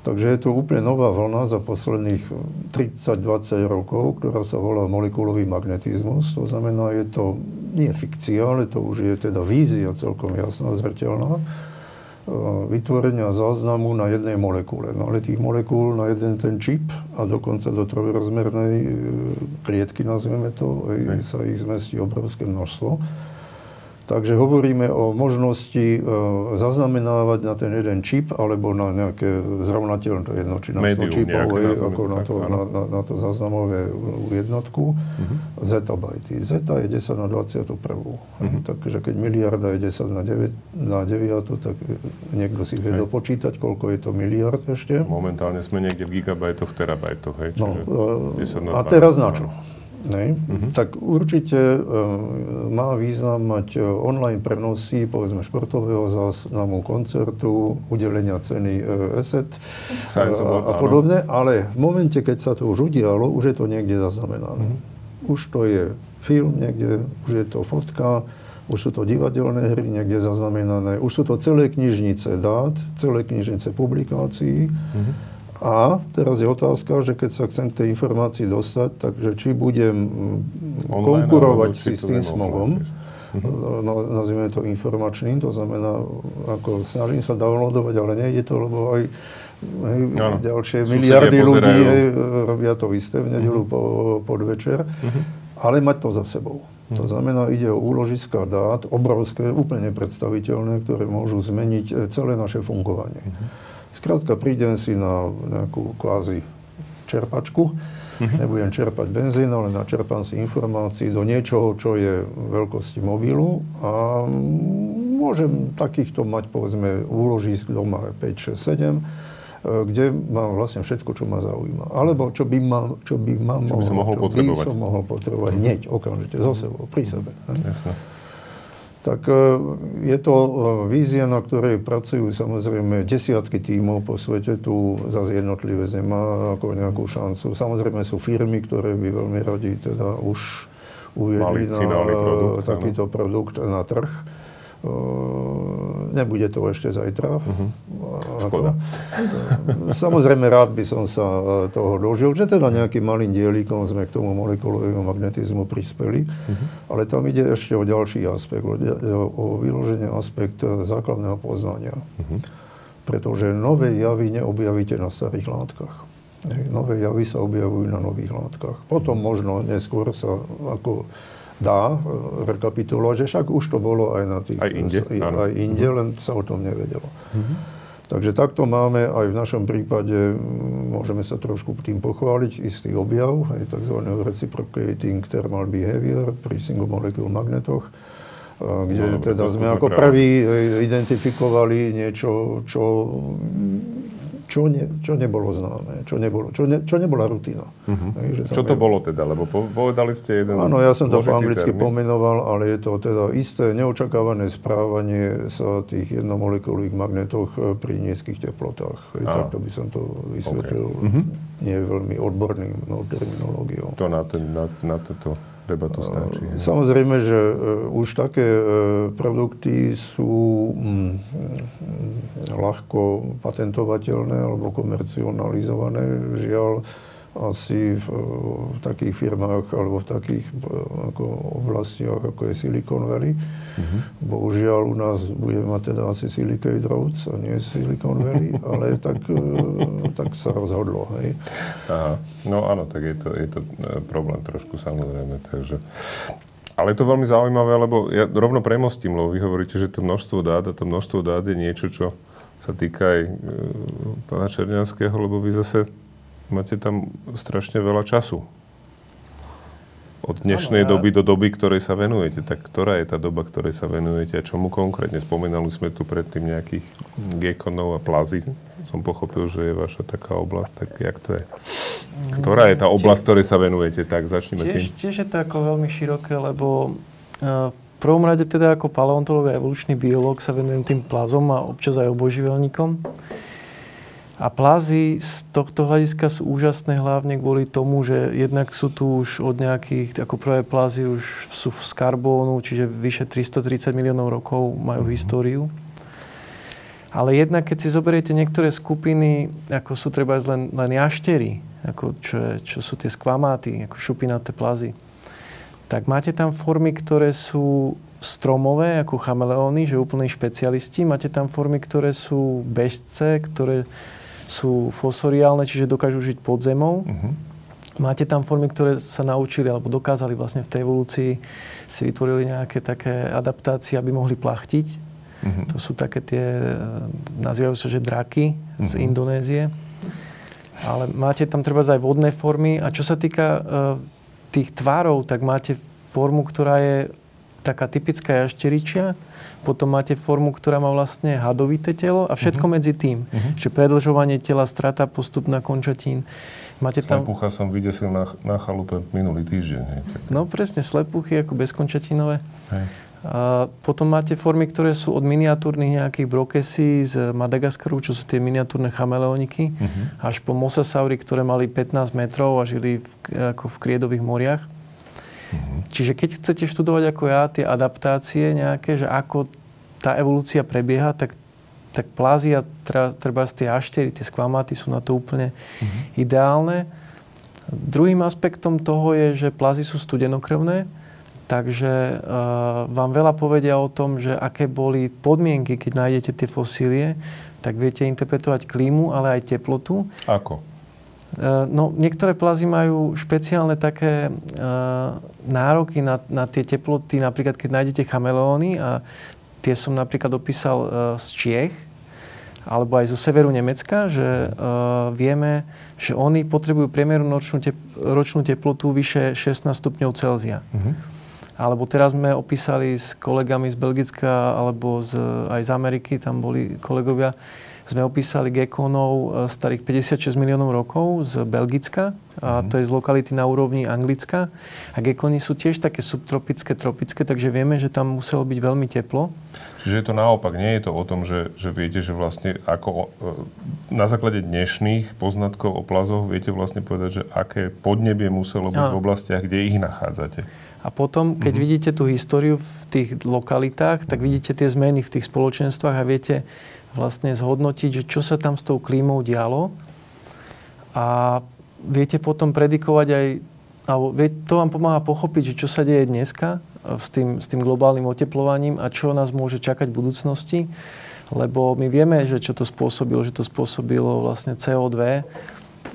[0.00, 2.24] Takže je to úplne nová vlna za posledných
[2.72, 6.32] 30-20 rokov, ktorá sa volá molekulový magnetizmus.
[6.40, 7.36] To znamená, je to
[7.76, 11.42] nie fikcia, ale to už je teda vízia celkom jasná, zreteľná e,
[12.72, 14.96] vytvorenia záznamu na jednej molekule.
[14.96, 16.88] No ale tých molekúl na jeden ten čip
[17.20, 18.90] a dokonca do trojrozmernej e,
[19.68, 20.88] klietky, nazveme to,
[21.28, 22.90] sa ich zmestí obrovské množstvo.
[24.10, 26.00] Takže hovoríme o možnosti e,
[26.58, 31.46] zaznamenávať na ten jeden čip alebo na nejaké zrovnateľné, to jedno, či na 100 čipov,
[31.54, 33.86] je, ako na to, na, na, na to zaznamové
[34.34, 35.36] jednotku, uh-huh.
[35.62, 36.42] zetabajty.
[36.42, 37.70] Zeta je 10 na 21.
[37.70, 38.18] Uh-huh.
[38.42, 38.66] Mhm.
[38.66, 41.78] Takže keď miliarda je 10 na 9, na 9 tak
[42.34, 45.06] niekto si vie dopočítať, koľko je to miliard ešte.
[45.06, 47.50] Momentálne sme niekde v gigabajtoch, terabajtoch, hej?
[47.62, 49.46] no, e, a teraz na čo?
[50.08, 50.32] Ne?
[50.32, 50.72] Uh-huh.
[50.72, 51.84] Tak určite uh,
[52.72, 60.72] má význam mať uh, online prenosy, povedzme, športového záznamu, koncertu, udelenia ceny uh, ESET uh,
[60.72, 64.72] a podobne, ale v momente, keď sa to už udialo, už je to niekde zaznamenané.
[64.72, 65.36] Uh-huh.
[65.36, 65.92] Už to je
[66.24, 68.24] film niekde, už je to fotka,
[68.72, 73.68] už sú to divadelné hry niekde zaznamenané, už sú to celé knižnice dát, celé knižnice
[73.76, 74.72] publikácií.
[74.72, 75.29] Uh-huh
[75.60, 79.92] a teraz je otázka, že keď sa chcem k tej informácii dostať, takže či budem
[79.92, 80.38] mm,
[80.88, 83.84] Online, konkurovať si s tým smogom, uh-huh.
[84.08, 86.00] nazvime to informačným, to znamená,
[86.48, 89.02] ako snažím sa downloadovať, ale nejde to, lebo aj
[89.60, 90.36] hej, ano.
[90.40, 92.04] ďalšie Susedia miliardy ľudí hej,
[92.48, 93.70] robia to isté v nedelu uh-huh.
[93.70, 93.80] po,
[94.24, 95.22] podvečer, uh-huh.
[95.60, 96.64] ale mať to za sebou.
[96.90, 102.66] To znamená, ide o úložiska dát, obrovské, úplne nepredstaviteľné, ktoré môžu zmeniť e, celé naše
[102.66, 103.22] fungovanie.
[103.22, 103.70] Uh-huh.
[103.90, 106.46] Skrátka prídem si na nejakú kvázi
[107.10, 108.38] čerpačku, uh-huh.
[108.38, 114.24] nebudem čerpať benzín, ale načerpám si informácií do niečoho, čo je veľkosti mobilu a
[115.20, 119.02] môžem takýchto mať, povedzme, úložisk doma 5, 6,
[119.60, 121.92] 7, kde mám vlastne všetko, čo ma zaujíma.
[121.92, 124.64] Alebo čo by ma, čo by ma čo mohol, by som mohol čo potrebovať.
[124.64, 127.30] By som mohol potrebovať hneď, okamžite, zo sebou, pri sebe.
[127.44, 128.19] Jasne
[129.00, 129.36] tak e,
[130.04, 130.50] je to e,
[130.92, 134.60] vízia, na ktorej pracujú samozrejme desiatky tímov po svete.
[134.60, 137.56] Tu zase jednotlivé nemá ako nejakú šancu.
[137.56, 140.68] Samozrejme sú firmy, ktoré by veľmi radi teda už
[141.16, 143.12] uviedli na produkt, takýto áno.
[143.12, 144.10] produkt na trh.
[146.10, 147.36] Nebude to ešte zajtra.
[147.36, 147.68] Uh-huh.
[148.40, 148.72] Škoda.
[149.92, 154.16] Samozrejme, rád by som sa e, toho dožil, že teda nejakým malým dielíkom sme k
[154.16, 156.90] tomu molekulovému magnetizmu prispeli, uh-huh.
[156.90, 158.74] ale tam ide ešte o ďalší aspekt, o,
[159.28, 161.94] o vyloženie aspekt základného poznania.
[161.94, 162.40] Uh-huh.
[163.04, 166.08] Pretože nové javy neobjavíte na starých látkach.
[166.72, 168.80] Nové javy sa objavujú na nových látkach.
[168.88, 170.40] Potom možno neskôr sa
[170.72, 171.04] ako
[171.60, 171.98] dá e,
[172.48, 174.58] rekapitulovať, že však už to bolo aj na tých...
[174.58, 175.00] Aj inde?
[175.04, 177.04] Aj, aj inde, len sa o tom nevedelo.
[177.06, 177.78] Mm-hmm.
[178.10, 180.34] Takže takto máme aj v našom prípade,
[180.90, 184.02] môžeme sa trošku tým pochváliť, istý objav, aj tzv.
[184.26, 187.86] reciprocating thermal behavior pri single molecule magnetoch,
[188.58, 190.42] kde no, teda sme ako prví
[190.82, 192.82] identifikovali niečo, čo
[194.50, 197.62] čo, ne, čo nebolo známe, čo, nebolo, čo, ne, čo nebola rutina.
[197.62, 198.10] Uh-huh.
[198.18, 198.80] Hej, že čo to je...
[198.82, 199.22] bolo teda?
[199.22, 201.86] Lebo povedali ste jeden Áno, ja som to po anglicky termín.
[201.86, 209.14] pomenoval, ale je to teda isté neočakávané správanie sa tých jednomolekulových magnetoch pri nízkych teplotách.
[209.14, 210.02] Hej, takto by som to
[210.34, 211.06] vysvetlil okay.
[211.06, 211.24] uh-huh.
[211.62, 213.94] nie veľmi odborným no, terminológiou.
[213.94, 215.38] To na, ten, na, na toto
[215.70, 216.42] debatu stačí.
[216.58, 217.54] Samozrejme, že uh,
[217.94, 218.64] už také uh,
[219.14, 221.14] produkty sú um,
[222.50, 226.34] ľahko patentovateľné alebo komercionalizované.
[226.38, 226.82] Žiaľ,
[227.30, 228.06] asi v,
[228.74, 230.46] v takých firmách alebo v takých
[231.14, 231.24] ako
[231.62, 233.38] oblastiach, ako je Silicon Valley.
[233.38, 234.00] Mm-hmm.
[234.26, 239.22] Bohužiaľ u nás bude mať teda asi Silicate Roads a nie Silicon Valley, ale tak,
[239.30, 239.38] e,
[240.18, 241.06] tak sa rozhodlo.
[241.22, 241.38] Hej.
[241.86, 242.18] Aha.
[242.50, 245.38] No áno, tak je to, je to e, problém trošku samozrejme.
[245.46, 245.78] Takže
[246.80, 250.40] ale je to veľmi zaujímavé, lebo ja rovno premostím, lebo vy hovoríte, že to množstvo
[250.40, 252.16] dát a to množstvo dát je niečo, čo
[252.56, 253.30] sa týka aj e,
[254.26, 255.86] pána Černianského, lebo vy zase
[256.50, 258.44] máte tam strašne veľa času.
[260.20, 260.92] Od dnešnej ano, ja...
[260.94, 262.44] doby do doby, ktorej sa venujete.
[262.44, 265.16] Tak ktorá je tá doba, ktorej sa venujete a čomu konkrétne?
[265.16, 266.84] Spomenali sme tu predtým nejakých
[267.40, 268.44] gekonov a plazy.
[268.84, 270.72] Som pochopil, že je vaša taká oblasť.
[270.76, 271.42] Tak jak to je?
[272.36, 274.04] Ktorá je tá oblasť, ktorej sa venujete?
[274.04, 274.98] Tak začneme tiež, tým.
[275.00, 277.00] Tiež je to ako veľmi široké, lebo
[277.40, 281.64] uh, v prvom rade teda ako paleontológ a evolučný biológ sa venujem tým plazom a
[281.64, 283.00] občas aj oboživelníkom.
[284.40, 289.44] A plázy z tohto hľadiska sú úžasné hlavne kvôli tomu, že jednak sú tu už
[289.44, 295.04] od nejakých, ako prvé plázy už sú z karbónu, čiže vyše 330 miliónov rokov majú
[295.04, 295.12] mm-hmm.
[295.12, 295.68] históriu.
[297.12, 302.34] Ale jednak, keď si zoberiete niektoré skupiny, ako sú treba len, len jaštery, ako čo,
[302.40, 304.96] je, čo sú tie skvamáty, ako šupinaté plazy,
[305.92, 311.04] tak máte tam formy, ktoré sú stromové, ako chameleóny, že úplní špecialisti.
[311.04, 313.84] Máte tam formy, ktoré sú bežce, ktoré
[314.50, 317.06] sú fosoriálne, čiže dokážu žiť pod zemou.
[317.06, 317.32] Uh-huh.
[318.02, 321.30] Máte tam formy, ktoré sa naučili alebo dokázali vlastne v tej evolúcii
[321.86, 324.86] si vytvorili nejaké také adaptácie, aby mohli plachtiť.
[324.90, 325.64] Uh-huh.
[325.70, 326.42] To sú také tie,
[327.38, 328.82] nazývajú sa, že draky uh-huh.
[328.82, 329.62] z Indonézie.
[330.80, 332.80] Ale máte tam treba aj vodné formy.
[332.82, 333.62] A čo sa týka uh,
[334.50, 335.76] tých tvárov, tak máte
[336.10, 336.96] formu, ktorá je
[337.60, 339.14] taká typická jašteričia,
[339.60, 342.76] potom máte formu, ktorá má vlastne hadovité telo a všetko uh-huh.
[342.80, 343.28] medzi tým.
[343.28, 343.52] Uh-huh.
[343.60, 346.24] Čiže predlžovanie tela, strata postupná končatín.
[346.80, 347.20] Máte tam...
[347.20, 349.82] Slepucha som vydesil na, na chalupe minulý týždeň.
[349.84, 350.00] Hej.
[350.32, 352.40] No presne, slepuchy ako bezkončatinové.
[352.72, 352.84] Hej.
[353.20, 358.40] A potom máte formy, ktoré sú od miniatúrnych nejakých brokesí z Madagaskaru, čo sú tie
[358.40, 360.24] miniatúrne chameleoniky, uh-huh.
[360.24, 363.12] až po mosasaury, ktoré mali 15 metrov a žili v,
[363.52, 364.62] ako v kriedových moriach.
[365.90, 369.50] Čiže keď chcete študovať ako ja tie adaptácie nejaké, že ako
[370.00, 371.34] tá evolúcia prebieha, tak,
[371.92, 372.62] tak plázia,
[373.18, 375.90] treba z tie aštery, tie skvamaty sú na to úplne uh-huh.
[376.16, 376.86] ideálne.
[377.70, 380.90] Druhým aspektom toho je, že plazy sú studenokrvné,
[381.46, 387.18] takže uh, vám veľa povedia o tom, že aké boli podmienky, keď nájdete tie fosílie,
[387.60, 390.08] tak viete interpretovať klímu, ale aj teplotu.
[390.24, 390.64] Ako?
[391.30, 397.70] Eh, no, niektoré plazy majú špeciálne také uh, nároky na, na tie teploty, napríklad keď
[397.70, 398.98] nájdete chameleóny a
[399.62, 400.90] tie som napríklad opísal uh,
[401.22, 401.74] z Čiech,
[402.66, 405.62] alebo aj zo severu Nemecka, že uh, vieme,
[406.02, 410.66] že oni potrebujú priemernú ročnú, tep- ročnú teplotu vyše 16 stupňov Celzia.
[410.74, 410.98] Uh-huh.
[411.54, 415.14] Alebo teraz sme opísali s kolegami z Belgicka alebo z,
[415.46, 417.38] aj z Ameriky, tam boli kolegovia,
[417.90, 422.70] sme opísali gekonov e, starých 56 miliónov rokov z Belgicka, a mhm.
[422.70, 424.48] to je z lokality na úrovni Anglicka.
[424.94, 429.34] A gekony sú tiež také subtropické, tropické, takže vieme, že tam muselo byť veľmi teplo.
[429.82, 432.90] Čiže je to naopak, nie je to o tom, že, že viete, že vlastne ako
[432.90, 433.06] e,
[433.90, 438.92] na základe dnešných poznatkov o plazoch viete vlastne povedať, že aké podnebie muselo byť a.
[438.92, 440.46] v oblastiach, kde ich nachádzate.
[440.80, 441.60] A potom, keď mm-hmm.
[441.60, 446.40] vidíte tú históriu v tých lokalitách, tak vidíte tie zmeny v tých spoločenstvách a viete,
[446.94, 449.70] vlastne zhodnotiť, že čo sa tam s tou klímou dialo
[450.90, 451.38] a
[451.86, 453.26] viete potom predikovať aj,
[453.86, 454.10] alebo
[454.46, 458.06] to vám pomáha pochopiť, že čo sa deje dneska e, s tým, s tým globálnym
[458.06, 460.60] oteplovaním a čo nás môže čakať v budúcnosti.
[461.30, 465.22] Lebo my vieme, že čo to spôsobilo, že to spôsobilo vlastne CO2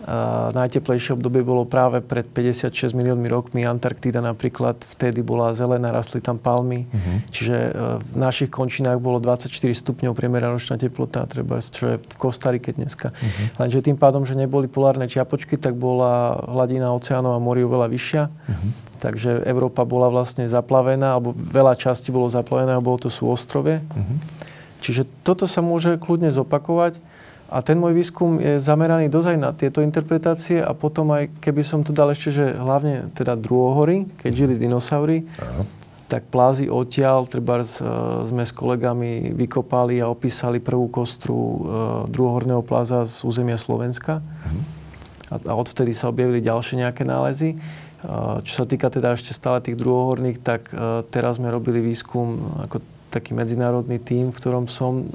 [0.06, 3.66] a najteplejšie obdobie bolo práve pred 56 miliónmi rokmi.
[3.66, 6.86] Antarktída napríklad vtedy bola zelená, rastli tam palmy.
[6.86, 7.26] Uh-huh.
[7.34, 12.16] Čiže e, v našich končinách bolo 24 stupňov priemerná ročná teplota, treba, čo je v
[12.22, 13.18] Kostarike dneska.
[13.18, 13.66] Uh-huh.
[13.66, 18.24] Lenže tým pádom, že neboli polárne čiapočky, tak bola hladina oceánov a morí oveľa vyššia.
[18.30, 18.70] Uh-huh.
[19.02, 23.82] Takže Európa bola vlastne zaplavená, alebo veľa časti bolo zaplavené, bolo to sú ostrovie.
[23.82, 24.22] Uh-huh.
[24.86, 27.02] Čiže toto sa môže kľudne zopakovať.
[27.56, 31.88] A ten môj výskum je zameraný dozaj na tieto interpretácie a potom aj, keby som
[31.88, 35.64] to dal ešte, že hlavne teda druhohory, keď žili dinosaury, Aha.
[36.12, 37.64] tak plázy odtiaľ, treba
[38.28, 41.56] sme s kolegami vykopali a opísali prvú kostru uh,
[42.12, 44.20] druhohorného pláza z územia Slovenska.
[44.20, 44.52] Uh-huh.
[45.32, 47.56] A, a odvtedy sa objavili ďalšie nejaké nálezy.
[48.04, 52.36] Uh, čo sa týka teda ešte stále tých druhohorných, tak uh, teraz sme robili výskum
[52.68, 52.84] ako
[53.16, 55.08] taký medzinárodný tím, v ktorom som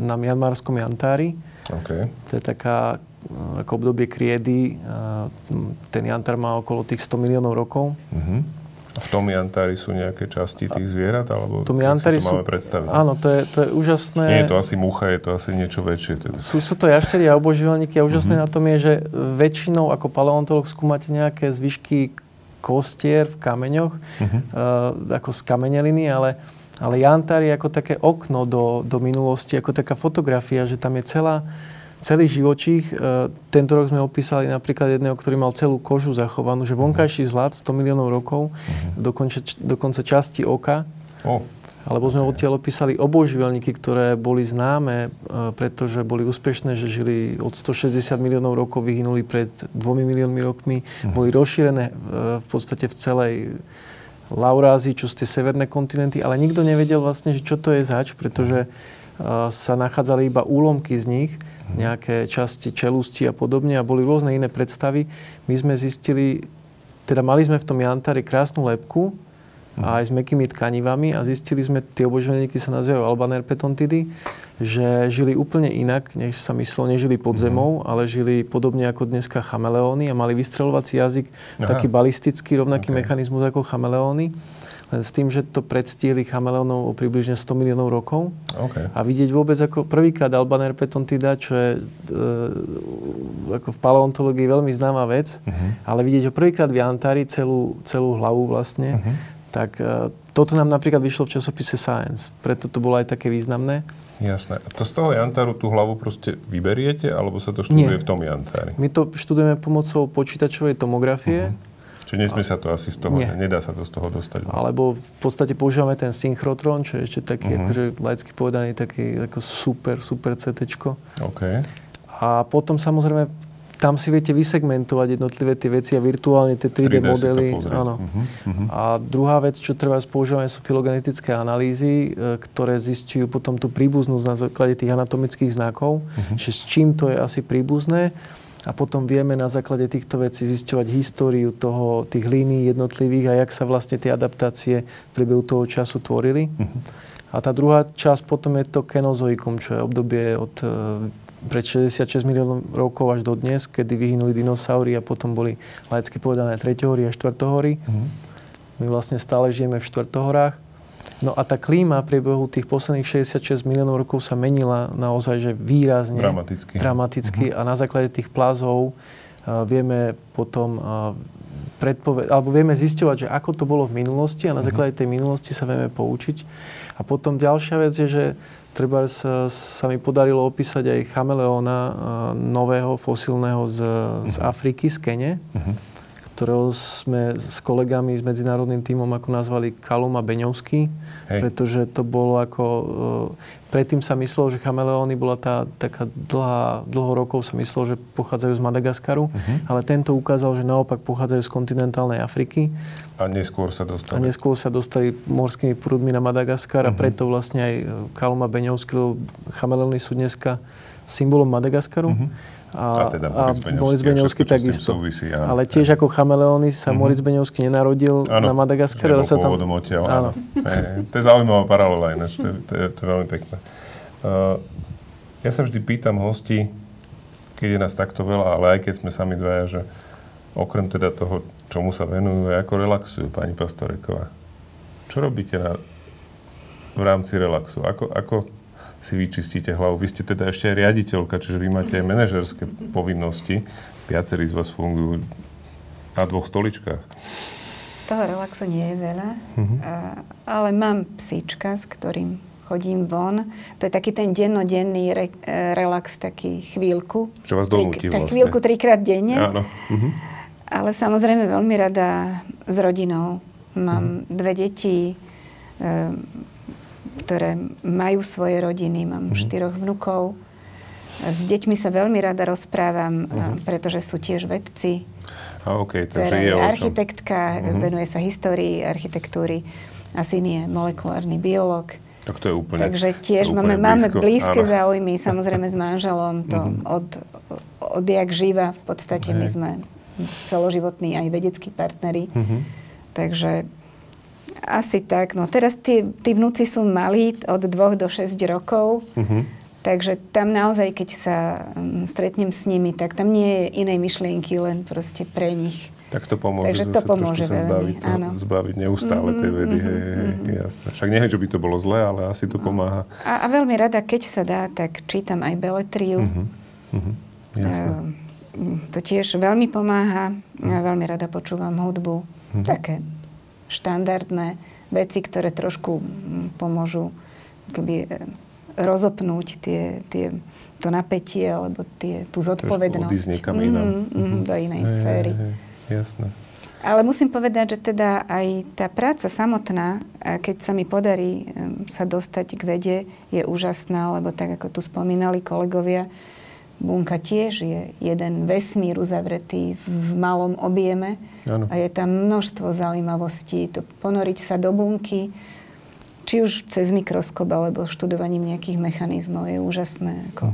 [0.00, 1.36] na Mianmarskom Jantári.
[1.72, 2.12] Okay.
[2.28, 4.76] To je taká eh, ako obdobie kriedy.
[5.88, 7.96] Ten jantar má okolo tých 100 miliónov rokov.
[8.12, 8.40] Uh-huh.
[8.94, 11.26] A v tom jantári sú nejaké časti tých zvierat?
[11.26, 12.50] Alebo v tom jantári to máme sú...
[12.52, 12.88] predstaviť?
[12.94, 14.24] Áno, to je, to je úžasné.
[14.30, 16.14] Nie je to asi mucha, je to asi niečo väčšie.
[16.22, 16.36] Teda.
[16.38, 18.46] Sú, sú to jaštery a oboživelníky a úžasné uh-huh.
[18.46, 22.14] na tom je, že väčšinou ako paleontolog skúmate nejaké zvyšky
[22.62, 24.30] kostier v kameňoch, uh-huh.
[24.54, 26.38] uh, ako z kameneliny, ale
[26.82, 31.06] ale Jantár je ako také okno do, do minulosti, ako taká fotografia, že tam je
[31.06, 31.46] celá,
[32.02, 32.90] celý živočích.
[32.90, 32.94] E,
[33.54, 37.70] tento rok sme opísali napríklad jedného, ktorý mal celú kožu zachovanú, že vonkajší zlat 100
[37.78, 38.98] miliónov rokov, uh-huh.
[38.98, 40.82] dokonca, dokonca časti oka.
[41.22, 41.46] Oh.
[41.84, 45.08] Alebo sme odtiaľ opísali obojživelníky, ktoré boli známe, e,
[45.54, 51.14] pretože boli úspešné, že žili od 160 miliónov rokov, vyhynuli pred 2 miliónmi rokmi, uh-huh.
[51.14, 51.92] boli rozšírené e,
[52.42, 53.32] v podstate v celej
[54.32, 58.16] Laurázii, čo sú tie severné kontinenty, ale nikto nevedel vlastne, že čo to je zač,
[58.16, 61.74] pretože uh, sa nachádzali iba úlomky z nich, mhm.
[61.76, 65.04] nejaké časti čelusti a podobne a boli rôzne iné predstavy.
[65.44, 66.48] My sme zistili,
[67.04, 69.12] teda mali sme v tom jantári krásnu lepku,
[69.80, 74.06] a aj s mekými tkanivami a zistili sme, tie obožovníky sa nazývajú albanerpetontidy,
[74.62, 77.90] že žili úplne inak, než sa myslelo, nežili pod zemou, mm-hmm.
[77.90, 81.26] ale žili podobne ako dneska chameleóny a mali vystreľovací jazyk,
[81.58, 81.74] Aha.
[81.74, 82.98] taký balistický, rovnaký okay.
[83.02, 84.30] mechanizmus ako chameleóny.
[84.94, 88.30] Len s tým, že to predstieli chameleónov o približne 100 miliónov rokov.
[88.54, 88.86] Okay.
[88.94, 92.18] A vidieť vôbec ako prvýkrát albanerpetontida, čo je e,
[93.58, 95.82] ako v paleontológii veľmi známa vec, uh-huh.
[95.88, 99.33] ale vidieť ho prvýkrát v Antári celú, celú hlavu vlastne, uh-huh.
[99.54, 102.34] Tak e, toto nám napríklad vyšlo v časopise Science.
[102.42, 103.86] Preto to bolo aj také významné.
[104.18, 104.58] Jasné.
[104.74, 108.02] To z toho jantáru tú hlavu proste vyberiete, alebo sa to študuje Nie.
[108.02, 108.74] v tom jantári?
[108.74, 111.54] My to študujeme pomocou počítačovej tomografie.
[111.54, 112.06] Uh-huh.
[112.10, 113.30] Čiže nesmie sa to asi z toho, Nie.
[113.38, 114.50] nedá sa to z toho dostať.
[114.50, 117.62] Alebo v podstate používame ten synchrotron, čo je ešte taký, uh-huh.
[117.70, 120.66] akože laicky povedaný, taký ako super, super CT.
[121.22, 121.40] OK.
[122.22, 123.26] A potom samozrejme
[123.84, 127.48] tam si viete vysegmentovať jednotlivé tie veci a virtuálne tie 3D, 3D si to modely.
[127.68, 127.94] Áno.
[128.00, 128.64] Mhm, mhm.
[128.72, 134.24] A druhá vec, čo treba používame, sú filogenetické analýzy, e, ktoré zistujú potom tú príbuznosť
[134.24, 136.40] na základe tých anatomických znakov, Mhm.
[136.40, 138.16] že s čím to je asi príbuzné.
[138.64, 143.52] A potom vieme na základe týchto vecí zisťovať históriu toho, tých línií jednotlivých a jak
[143.52, 146.48] sa vlastne tie adaptácie v priebehu toho času tvorili.
[146.48, 146.80] Mhm.
[147.36, 150.66] A tá druhá časť potom je to kenozoikum, čo je obdobie od e,
[151.48, 155.60] pred 66 miliónov rokov až do dnes, kedy vyhynuli dinosaury a potom boli
[155.92, 157.80] laicky povedané treťohory a štvrtohory.
[157.84, 158.06] Mhm.
[158.82, 160.58] My vlastne stále žijeme v štvrtohorách.
[161.22, 165.52] No a tá klíma v priebehu tých posledných 66 miliónov rokov sa menila naozaj že
[165.54, 166.18] výrazne.
[166.18, 166.74] Dramaticky.
[166.76, 167.44] Dramaticky.
[167.54, 170.84] A na základe tých plázov uh, vieme potom uh,
[171.78, 175.52] predpoved- alebo vieme zisťovať, že ako to bolo v minulosti a na základe tej minulosti
[175.54, 176.42] sa vieme poučiť.
[176.98, 178.24] A potom ďalšia vec je, že
[178.74, 181.94] treba sa, sa mi podarilo opísať aj chameleóna uh,
[182.34, 183.80] nového fosilného z,
[184.28, 185.30] z Afriky, z Kene
[186.34, 190.90] ktorého sme s kolegami, s medzinárodným tímom ako nazvali Kaluma Beňovský,
[191.30, 191.40] Hej.
[191.40, 192.64] pretože to bolo ako...
[192.66, 197.96] e, Predtým sa myslelo, že chameleóny bola tá taká dlhá, dlho rokov sa myslelo, že
[198.14, 199.26] pochádzajú z Madagaskaru,
[199.66, 202.70] ale tento ukázal, že naopak pochádzajú z kontinentálnej Afriky
[203.14, 204.18] A neskôr sa a dostali.
[204.18, 209.22] neskôr sa dostali morskými prúdmi na Madagaskar a preto vlastne aj e, Kaluma Beňovský, lebo
[209.54, 210.58] chameleóny sú dneska
[211.06, 212.10] symbolom Madagaskaru.
[212.74, 213.30] A teda
[213.78, 214.98] Moritz Beňovský a takisto.
[214.98, 215.54] súvisí, áno.
[215.54, 219.54] Ale tiež ako chameleóny sa Moritz Beňovský nenarodil Áno, na Madagaskare, ale sa tam...
[219.54, 220.30] odtiaľ, áno.
[220.58, 221.06] Hej.
[221.06, 223.56] To je zaujímavá paralela ináč, to, je- to, je, to je veľmi pekné.
[224.26, 224.58] Uh,
[225.46, 226.66] ja sa vždy pýtam hosti,
[227.62, 229.80] keď je nás takto veľa, ale aj keď sme sami dvaja, že
[230.58, 234.30] okrem teda toho, čomu sa venujú, ako relaxujú, pani Pastoreková.
[235.10, 235.74] Čo robíte na,
[236.94, 237.82] v rámci relaxu?
[237.82, 238.46] Ako, ako
[239.02, 239.98] si vyčistíte hlavu?
[239.98, 243.66] Vy ste teda ešte aj riaditeľka, čiže vy máte aj manažerské povinnosti.
[244.06, 245.26] Viacerí z vás fungujú
[246.14, 247.02] na dvoch stoličkách.
[248.06, 249.28] Toho relaxu nie je veľa,
[249.82, 249.94] a,
[250.46, 253.50] ale mám psíčka, s ktorým chodím von.
[253.80, 255.26] To je taký ten dennodenný re,
[255.74, 257.34] relax, taký chvíľku.
[257.42, 258.30] Čo vás donúti vlastne.
[258.30, 259.36] chvíľku trikrát denne.
[259.40, 259.66] Áno.
[259.90, 260.33] Mhm.
[260.68, 263.44] Ale samozrejme veľmi rada s rodinou.
[263.74, 265.14] Mám dve deti, e,
[267.26, 270.38] ktoré majú svoje rodiny, mám štyroch vnukov.
[271.22, 275.06] S deťmi sa veľmi rada rozprávam, a pretože sú tiež vedci.
[275.64, 279.64] A OK, takže je architektka, venuje sa histórii architectúry
[280.12, 281.96] a syn je molekulárny biológ.
[282.24, 284.20] Tak to je úplne Takže tiež máme, úplne máme blízko.
[284.24, 284.70] blízke Áno.
[284.70, 286.58] záujmy, samozrejme s manželom, to
[286.88, 287.06] od,
[287.80, 288.72] odjak živa.
[288.72, 289.52] V podstate my Hej.
[289.56, 289.70] sme
[290.46, 292.30] celoživotní aj vedeckí partneri.
[292.30, 292.56] Mhm.
[293.12, 293.64] Takže
[294.60, 295.34] asi tak.
[295.34, 299.02] No teraz tí, tí vnúci sú malí od 2 do 6 rokov.
[299.14, 299.62] Mhm.
[299.84, 301.36] Takže tam naozaj, keď sa
[301.76, 305.92] mm, stretnem s nimi, tak tam nie je inej myšlienky, len proste pre nich.
[306.08, 308.28] Tak to pomôže Takže to pomôže sa zbaviť, toho- áno.
[308.32, 309.76] zbaviť neustále tej vedy.
[309.76, 310.86] Hej, hej, hej, jasné.
[310.88, 313.04] Však neviem, že by to bolo zlé, ale asi to pomáha.
[313.28, 316.24] A, a veľmi rada, keď sa dá, tak čítam aj beletriu.
[316.24, 316.42] Mhm.
[316.96, 317.12] Mhm.
[317.60, 317.84] Jasné.
[317.92, 318.23] Ehm,
[318.94, 320.30] To tiež veľmi pomáha.
[320.62, 322.22] Ja veľmi rada počúvam hudbu.
[322.54, 322.64] Mhm.
[322.64, 323.02] Také
[323.66, 324.54] štandardné
[324.94, 327.10] veci, ktoré trošku mm, pomôžu
[327.74, 328.28] keby, e,
[328.78, 330.30] rozopnúť tie, tie,
[330.78, 333.88] to napätie alebo tie, tú zodpovednosť niekam inám.
[333.90, 335.32] Mhm, mhm, do inej Hej, sféry.
[335.34, 335.54] hej, hej.
[335.84, 336.26] Jasné.
[336.84, 341.48] Ale musím povedať, že teda aj tá práca samotná, keď sa mi podarí
[341.88, 342.96] sa dostať k vede,
[343.32, 346.12] je úžasná, lebo tak ako tu spomínali kolegovia,
[346.76, 351.66] bunka tiež je jeden vesmír uzavretý v malom objeme Áno.
[351.66, 353.70] a je tam množstvo zaujímavostí.
[353.70, 355.30] To ponoriť sa do bunky,
[356.24, 360.14] či už cez mikroskop alebo študovaním nejakých mechanizmov je úžasné.
[360.32, 360.52] Ako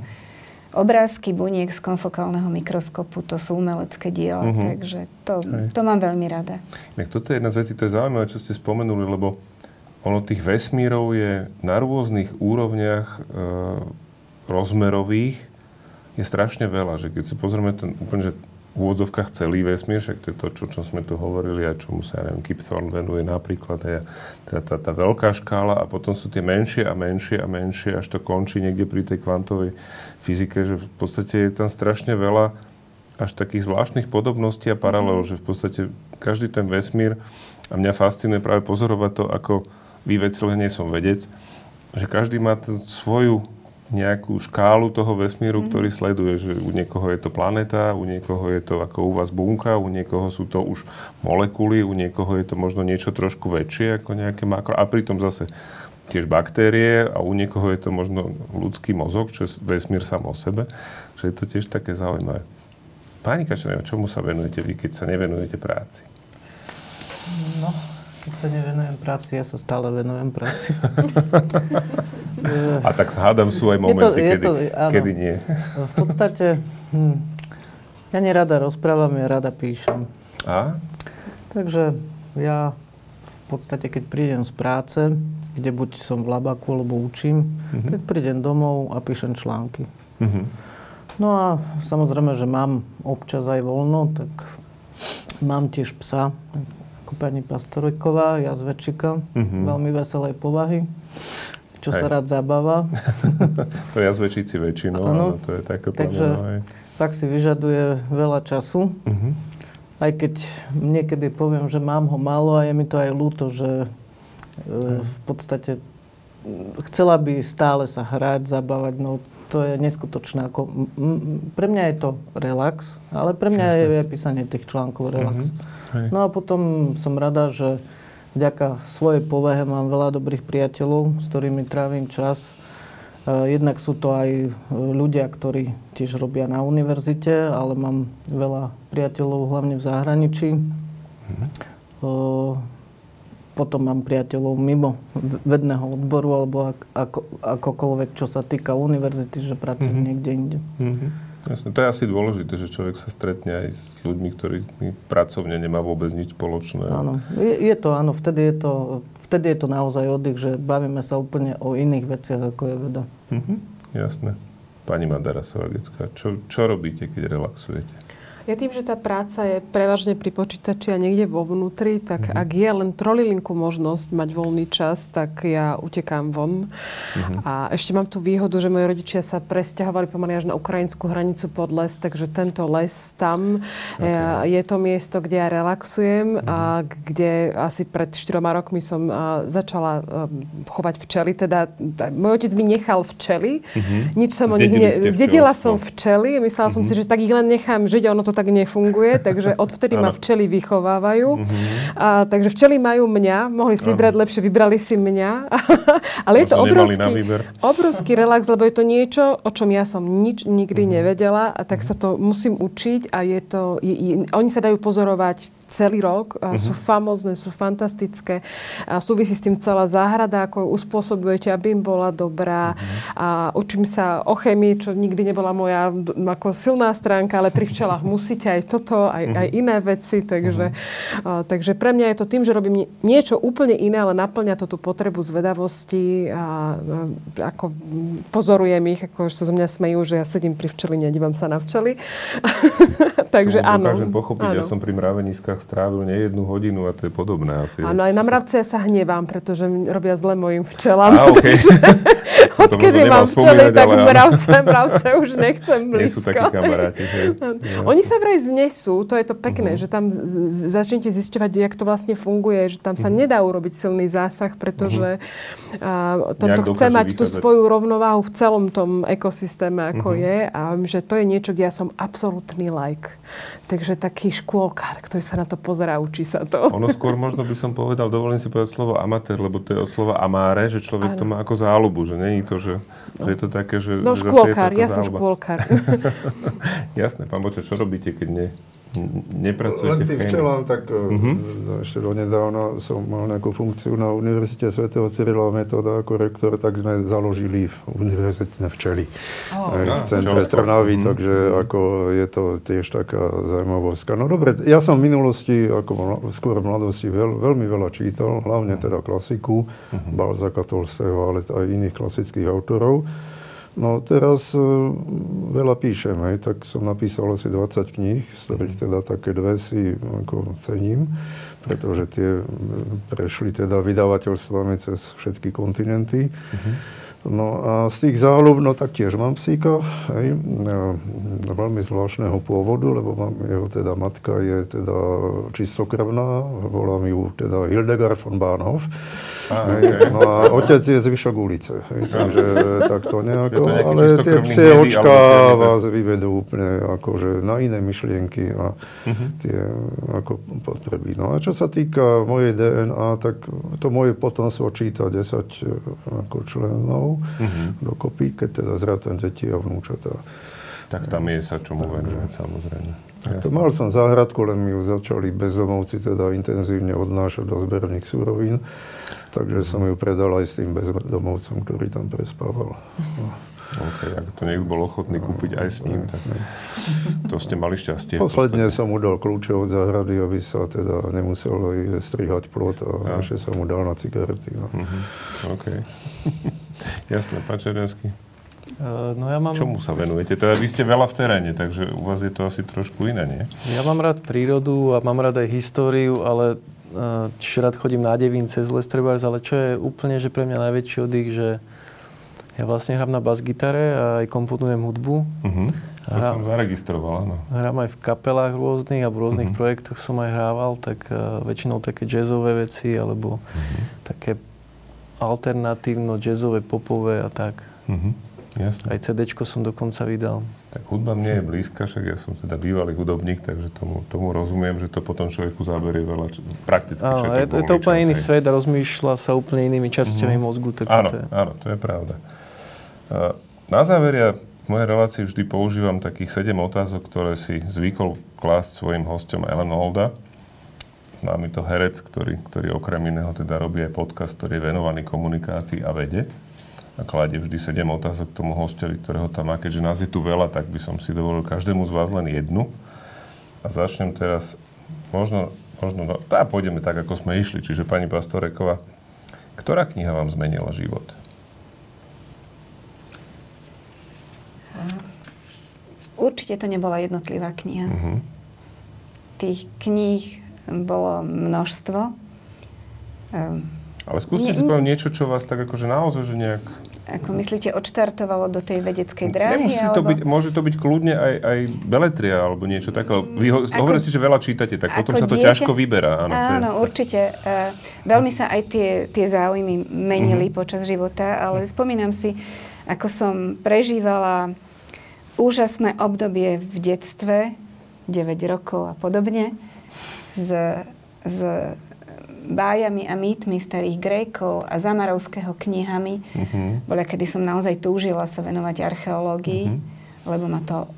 [0.70, 4.62] obrázky buniek z konfokálneho mikroskopu, to sú umelecké diela, Mhm.
[4.68, 5.74] takže to, Hej.
[5.74, 6.62] to mám veľmi rada.
[6.94, 9.42] Tak toto je jedna z vecí, to je zaujímavé, čo ste spomenuli, lebo
[10.00, 13.20] ono tých vesmírov je na rôznych úrovniach e,
[14.46, 15.36] rozmerových
[16.18, 18.32] je strašne veľa, že keď si pozrieme ten úplne, že
[18.70, 22.06] v úvodzovkách celý vesmír, však to je to, čo, čo sme tu hovorili a čomu
[22.06, 24.06] sa, ja neviem, Kip Thorne venuje napríklad, a
[24.46, 28.06] teda tá, tá veľká škála a potom sú tie menšie a menšie a menšie, až
[28.06, 29.74] to končí niekde pri tej kvantovej
[30.22, 32.54] fyzike, že v podstate je tam strašne veľa
[33.18, 35.80] až takých zvláštnych podobností a paralel, že v podstate
[36.22, 37.18] každý ten vesmír,
[37.70, 39.52] a mňa fascinuje práve pozorovať to, ako
[40.02, 41.26] vy veci, len nie som vedec,
[41.94, 43.46] že každý má svoju
[43.90, 45.70] nejakú škálu toho vesmíru, mm-hmm.
[45.70, 49.34] ktorý sleduje, že u niekoho je to planéta, u niekoho je to ako u vás
[49.34, 50.86] bunka, u niekoho sú to už
[51.26, 54.78] molekuly, u niekoho je to možno niečo trošku väčšie ako nejaké makro.
[54.78, 55.50] A pritom zase
[56.10, 60.34] tiež baktérie a u niekoho je to možno ľudský mozog, čo je vesmír sám o
[60.34, 60.70] sebe.
[61.18, 62.42] Že je to tiež také zaujímavé.
[63.20, 66.06] Pani Kačanová, čomu sa venujete vy, keď sa nevenujete práci?
[67.60, 67.70] No,
[68.20, 70.76] keď sa nevenujem práci, ja sa stále venujem práci.
[72.86, 74.52] A tak hádam, sú aj momenty, je to, je kedy, to,
[74.92, 75.34] kedy nie.
[75.76, 76.46] V podstate,
[76.92, 77.16] hm,
[78.10, 80.08] ja nerada rozprávam, ja rada píšem.
[80.48, 80.80] A?
[81.52, 81.96] Takže
[82.36, 85.00] ja v podstate, keď prídem z práce,
[85.58, 87.98] kde buď som v labaku, alebo učím, uh-huh.
[87.98, 89.90] tak prídem domov a píšem články.
[90.22, 90.46] Uh-huh.
[91.18, 91.46] No a
[91.82, 94.30] samozrejme, že mám občas aj voľno, tak
[95.42, 96.30] mám tiež psa,
[97.10, 99.66] ako pani Pastoriková, jazvečika, mm-hmm.
[99.66, 100.86] veľmi veselej povahy,
[101.82, 101.98] čo hej.
[101.98, 102.86] sa rád zabáva.
[103.98, 106.62] to jazvečici väčšinou, áno, to je také Takže
[107.02, 108.94] tak si vyžaduje veľa času.
[109.02, 109.32] Mm-hmm.
[109.98, 110.38] Aj keď
[110.70, 113.90] niekedy poviem, že mám ho málo a je mi to aj ľúto, že
[114.70, 115.82] e, v podstate
[116.86, 119.18] chcela by stále sa hrať, zabávať, no
[119.50, 120.46] to je neskutočné.
[120.46, 123.98] Ako, m- pre mňa je to relax, ale pre mňa Jasne.
[123.98, 125.50] je písanie tých článkov relax.
[125.50, 125.79] Mm-hmm.
[125.94, 126.06] Hej.
[126.14, 127.82] No a potom som rada, že
[128.38, 132.54] vďaka svojej povahe mám veľa dobrých priateľov, s ktorými trávim čas.
[133.26, 138.70] E, jednak sú to aj e, ľudia, ktorí tiež robia na univerzite, ale mám veľa
[138.94, 140.48] priateľov hlavne v zahraničí.
[141.30, 141.46] Mhm.
[143.60, 144.96] Potom mám priateľov mimo
[145.44, 150.06] vedného odboru alebo ako, akokoľvek, čo sa týka univerzity, že pracujú mm-hmm.
[150.08, 150.58] niekde inde.
[150.80, 151.29] Mm-hmm.
[151.48, 154.58] Jasne, to je asi dôležité, že človek sa stretne aj s ľuďmi, ktorí
[155.08, 156.84] pracovne nemá vôbec nič spoločné.
[156.84, 158.72] Áno, je, je to, áno, vtedy je to,
[159.24, 163.02] vtedy je to naozaj oddych, že bavíme sa úplne o iných veciach, ako je veda.
[163.32, 163.54] Mhm,
[163.96, 164.36] jasné.
[164.84, 168.19] Pani Madara Sovagecká, čo, čo robíte, keď relaxujete?
[168.50, 172.42] Ja tým, že tá práca je prevažne pri počítači a niekde vo vnútri, tak mm-hmm.
[172.42, 176.66] ak je len trolilinku možnosť mať voľný čas, tak ja utekám von.
[176.66, 177.46] Mm-hmm.
[177.46, 181.46] A ešte mám tú výhodu, že moji rodičia sa presťahovali pomaly až na ukrajinskú hranicu
[181.46, 183.62] pod les, takže tento les tam
[184.02, 184.50] okay.
[184.50, 186.50] je to miesto, kde ja relaxujem mm-hmm.
[186.50, 189.06] a kde asi pred 4 rokmi som
[189.46, 190.02] začala
[190.66, 191.38] chovať včely.
[191.38, 191.70] Teda
[192.10, 193.62] môj otec mi nechal včely.
[193.62, 194.02] Mm-hmm.
[194.18, 194.90] Nič som o nich ne...
[195.14, 196.42] Zdedila som včely.
[196.42, 196.82] Myslela mm-hmm.
[196.82, 200.00] som si, že tak ich len nechám žiť a ono to tak nefunguje, takže odvtedy
[200.00, 201.28] ma včely vychovávajú.
[201.36, 201.60] Mm-hmm.
[202.00, 205.30] A, takže včely majú mňa, mohli si vybrať lepšie, vybrali si mňa.
[206.26, 207.12] Ale Možno je to obrovský,
[207.60, 210.96] obrovský relax, lebo je to niečo, o čom ja som nič nikdy mm-hmm.
[210.96, 211.92] nevedela a tak mm-hmm.
[211.92, 216.36] sa to musím učiť a je to, je, je, oni sa dajú pozorovať celý rok.
[216.36, 216.58] Uh-huh.
[216.58, 218.42] Sú famózne, sú fantastické.
[218.84, 222.74] A súvisí s tým celá záhrada, ako ju uspôsobujete, aby im bola dobrá.
[222.74, 223.16] Uh-huh.
[223.16, 228.02] A učím sa o chemii, čo nikdy nebola moja ako silná stránka, ale pri včelách
[228.02, 229.40] musíte aj toto, aj, uh-huh.
[229.40, 230.26] aj iné veci.
[230.26, 231.24] Takže, uh-huh.
[231.24, 234.66] a, takže pre mňa je to tým, že robím niečo úplne iné, ale naplňa to
[234.66, 237.72] tú potrebu zvedavosti a, a ako
[238.34, 241.62] pozorujem ich, ako sa zo mňa smejú, že ja sedím pri včeli, nedívam sa na
[241.62, 241.96] včely.
[243.34, 243.92] takže áno.
[243.92, 244.58] Dokážem pochopiť, áno.
[244.58, 247.84] ja som pri mraveniskách mravciach strávil nie jednu hodinu a to je podobné asi.
[247.84, 251.12] Áno, aj na mravce ja sa hnevám, pretože robia zle mojim včelám.
[251.12, 251.54] A, okay.
[252.64, 256.00] odkedy mám včely, tak mravce, mravce už nechcem blízko.
[256.00, 257.02] Nie sú takí kamaráti.
[257.04, 257.20] Že?
[257.84, 259.82] Oni sa vraj znesú, to je to pekné, uh-huh.
[259.82, 260.08] že tam
[260.50, 263.20] začnete zisťovať, jak to vlastne funguje, že tam sa uh-huh.
[263.24, 266.32] nedá urobiť silný zásah, pretože uh-huh.
[266.32, 267.18] uh, to chce mať vychádzať.
[267.18, 270.24] tú svoju rovnováhu v celom tom ekosystéme, ako uh-huh.
[270.24, 273.14] je a že to je niečo, kde ja som absolútny like.
[273.70, 276.70] Takže taký škôlkár, ktorý sa na to pozerá, učí sa to.
[276.70, 279.90] Ono skôr možno by som povedal, dovolím si povedať slovo amatér, lebo to je od
[279.90, 281.18] slova amáre, že človek ano.
[281.18, 282.78] to má ako záľubu, že není to, že,
[283.18, 283.26] no.
[283.26, 283.98] je to také, že...
[283.98, 285.66] No škôlkar, ja som škôlkar.
[287.00, 288.48] Jasné, pán Boče, čo robíte, keď nie?
[289.38, 291.86] Nepracujete Len tým včelám, tak uh-huh.
[291.86, 294.90] ešte donedávna som mal nejakú funkciu na Univerzite Sv.
[294.90, 299.06] Cyrila Metoda ako rektor, tak sme založili univerzitné včely
[299.54, 301.06] oh, v centre Trnavy, uh-huh.
[301.06, 301.78] takže ako
[302.18, 304.18] je to tiež taká zaujímavosť.
[304.18, 308.74] No dobre, ja som v minulosti, ako skôr v mladosti, veľ, veľmi veľa čítal, hlavne
[308.74, 310.18] teda klasiku, uh-huh.
[310.18, 313.06] Balzaka Tolstého, ale aj iných klasických autorov.
[313.78, 314.62] No teraz e,
[315.54, 319.94] veľa píšem, hej, tak som napísal asi 20 kníh, z ktorých teda také dve si
[319.94, 321.06] ako cením,
[321.62, 322.42] pretože tie
[323.14, 326.26] prešli teda vydavateľstvami cez všetky kontinenty.
[326.34, 326.74] Uh-huh.
[327.20, 332.88] No a z tých záľub, no tak tiež mám psíka, hej, e, veľmi zvláštneho pôvodu,
[332.88, 334.96] lebo mám, jeho teda matka je teda
[335.52, 336.28] čistokrvná,
[336.72, 338.88] volám ju teda Hildegard von Bahnhof.
[339.50, 342.44] Hej, no a otec je zvyšok ulice, hej, takže
[342.86, 345.16] tak to nejako, to ale tie psie očka
[345.58, 348.78] vás vyvedú úplne akože na iné myšlienky a
[349.10, 349.26] Mhm.
[349.42, 349.58] tie
[350.22, 351.18] ako potreby.
[351.18, 353.42] No a čo sa týka mojej DNA, tak
[353.82, 355.66] to moje potomstvo číta 10
[356.06, 357.82] ako členov Mhm.
[357.82, 360.14] dokopy, keď teda zrátam deti a vnúčatá.
[360.90, 362.92] Tak tam je sa čomu venovať, samozrejme.
[363.46, 368.58] To mal som záhradku, len mi ju začali bezdomovci teda intenzívne odnášať do zberných súrovín,
[369.30, 372.74] takže som ju predal aj s tým bezdomovcom, ktorý tam prespával.
[373.22, 373.28] No.
[373.70, 376.18] OK, ak to niekto bol ochotný kúpiť aj s ním, tak
[377.30, 378.18] to ste mali šťastie.
[378.18, 381.54] Posledne som mu dal kľúče od záhrady, aby sa teda nemusel
[382.02, 384.58] strihať plot a ešte som mu dal na cigarety.
[384.58, 384.66] No.
[384.74, 384.98] Mhm.
[385.54, 385.64] OK.
[387.08, 388.08] Jasné, pán Červenský.
[388.72, 390.34] Uh, no ja mám, Čomu sa venujete?
[390.34, 393.42] Teda vy ste veľa v teréne, takže u vás je to asi trošku iné, nie?
[393.68, 396.56] ja mám rád prírodu a mám rád aj históriu, ale
[396.90, 400.44] uh, čiže rád chodím na devín cez les trebárs, ale čo je úplne, že pre
[400.44, 401.48] mňa najväčší oddych, že
[402.52, 405.16] ja vlastne hrám na bas-gitare a aj komponujem hudbu.
[405.42, 405.64] Mhm.
[406.02, 407.36] To Hra- som zaregistroval, áno.
[407.50, 409.56] Hrám aj v kapelách rôznych a v rôznych Mhm.
[409.56, 413.78] projektoch som aj hrával, tak uh, väčšinou také jazzové veci alebo Mhm.
[414.04, 414.30] také
[415.20, 417.60] alternatívno-jazzové, popové a tak.
[417.86, 418.32] Mhm.
[418.50, 418.86] Jasné.
[418.88, 420.42] Aj CDčko som dokonca vydal.
[420.68, 424.74] Tak hudba mne je blízka, však ja som teda bývalý hudobník, takže tomu, tomu rozumiem,
[424.74, 427.98] že to potom človeku zaberie veľa, č- prakticky Áno, všetko je, to- je to úplne
[428.02, 428.24] iný hej.
[428.26, 430.42] svet a rozmýšľa sa úplne inými časťami Mhm.
[430.42, 430.70] mozgu.
[430.72, 431.24] Takže Áno, to je...
[431.30, 432.14] áno, to je pravda.
[433.66, 438.70] Na záver ja v mojej relácii vždy používam takých sedem otázok, ktoré si zvykol klásť
[438.76, 440.10] svojim hostom Ellen Holda.
[441.20, 445.84] Známy to herec, ktorý, ktorý okrem iného teda robí aj podcast, ktorý je venovaný komunikácii
[445.84, 446.24] a vede.
[446.96, 449.60] A kladie vždy sedem otázok tomu hostovi, ktorého tam má.
[449.60, 452.72] Keďže nás je tu veľa, tak by som si dovolil každému z vás len jednu.
[453.60, 454.56] A začnem teraz,
[455.12, 455.52] možno,
[455.84, 457.60] možno, no, tá pôjdeme tak, ako sme išli.
[457.60, 458.80] Čiže pani Pastoreková,
[459.60, 461.04] ktorá kniha vám zmenila život?
[466.16, 467.92] Určite to nebola jednotlivá kniha.
[467.92, 468.12] Mhm.
[469.36, 472.00] Tých kníh bolo množstvo.
[473.32, 473.64] Ehm,
[474.04, 476.64] Ale skúste si povedať niečo, čo vás tak akože naozaj, že nejak...
[477.10, 479.66] Ako myslíte, odštartovalo do tej vedeckej dráhy?
[479.66, 483.10] Nemusí to byť, môže to byť kľudne aj, aj beletria alebo niečo také.
[483.10, 486.26] Vy ho, Ako- si, že veľa čítate, tak potom sa to dieťa- ťažko vyberá.
[486.26, 487.20] Áno, to je, Áno, určite.
[487.42, 490.54] Uh, veľmi sa aj tie, tie záujmy menili Mhm.
[490.54, 492.38] počas života, ale spomínam si,
[492.86, 494.54] ako som prežívala
[495.34, 497.58] úžasné obdobie v detstve,
[498.06, 499.54] 9 rokov a podobne,
[500.34, 500.48] s,
[501.24, 501.38] s
[502.50, 506.24] bájami a mýtmi starých Grékov a Zamarovského knihami.
[506.34, 506.88] Mhm.
[506.88, 509.78] Bola, kedy som naozaj túžila sa venovať archeológii, Mhm.
[510.26, 510.90] lebo ma to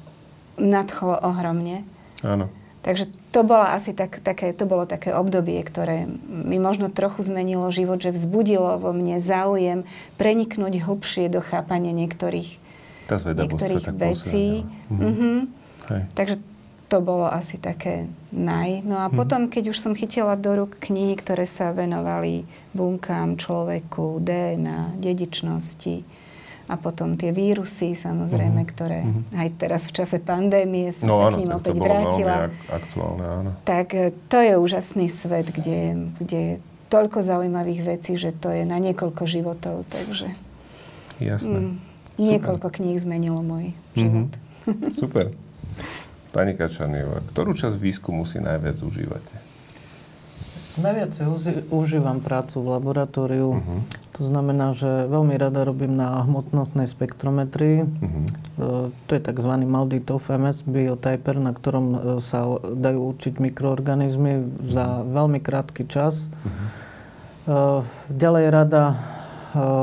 [0.57, 1.85] nadchlo ohromne.
[2.23, 2.49] Áno.
[2.83, 7.71] Takže to bolo asi tak, také, to bolo také obdobie, ktoré mi možno trochu zmenilo
[7.71, 9.87] život, že vzbudilo vo mne záujem
[10.19, 12.59] preniknúť hlbšie do chápania niektorých,
[13.07, 14.67] niektorých tak vecí.
[14.91, 14.99] Mhm.
[14.99, 15.31] Mhm.
[15.95, 16.03] Hej.
[16.15, 16.35] Takže
[16.93, 18.85] to bolo asi také naj.
[18.85, 19.17] No a Mhm.
[19.17, 26.05] potom, keď už som chytila do rúk knihy, ktoré sa venovali bunkám, človeku, DNA, dedičnosti
[26.65, 28.69] a potom tie vírusy, samozrejme, Mhm.
[28.69, 29.21] ktoré Mhm.
[29.35, 32.37] aj teraz v čase pandémie som No sa áno, k ním opäť vrátila.
[32.69, 33.51] aktuálne, áno.
[33.63, 35.81] Tak e, to je úžasný svet, kde,
[36.19, 36.55] kde je
[36.89, 39.89] toľko zaujímavých vecí, že to je na niekoľko životov.
[39.89, 40.29] Takže
[41.19, 41.57] Jasné.
[41.59, 41.73] mm,
[42.19, 43.97] niekoľko kníh zmenilo môj Mhm.
[43.97, 44.33] život.
[44.95, 45.33] Super.
[46.33, 49.53] Pani Kačaniová, ktorú časť výskumu si najviac užívate?
[50.81, 53.61] Najviac si užívam prácu v laboratóriu.
[53.61, 53.77] Mhm.
[54.17, 57.85] To znamená, že veľmi rada robím na hmotnostnej spektrometrii.
[57.85, 58.21] Mhm.
[58.57, 59.53] E, To je tzv.
[59.69, 66.25] Malditov MS biotyper, na ktorom e, sa dajú určiť mikroorganizmy za veľmi krátky čas.
[66.25, 66.65] Mhm.
[66.65, 67.61] E,
[68.09, 69.12] Ďalej rada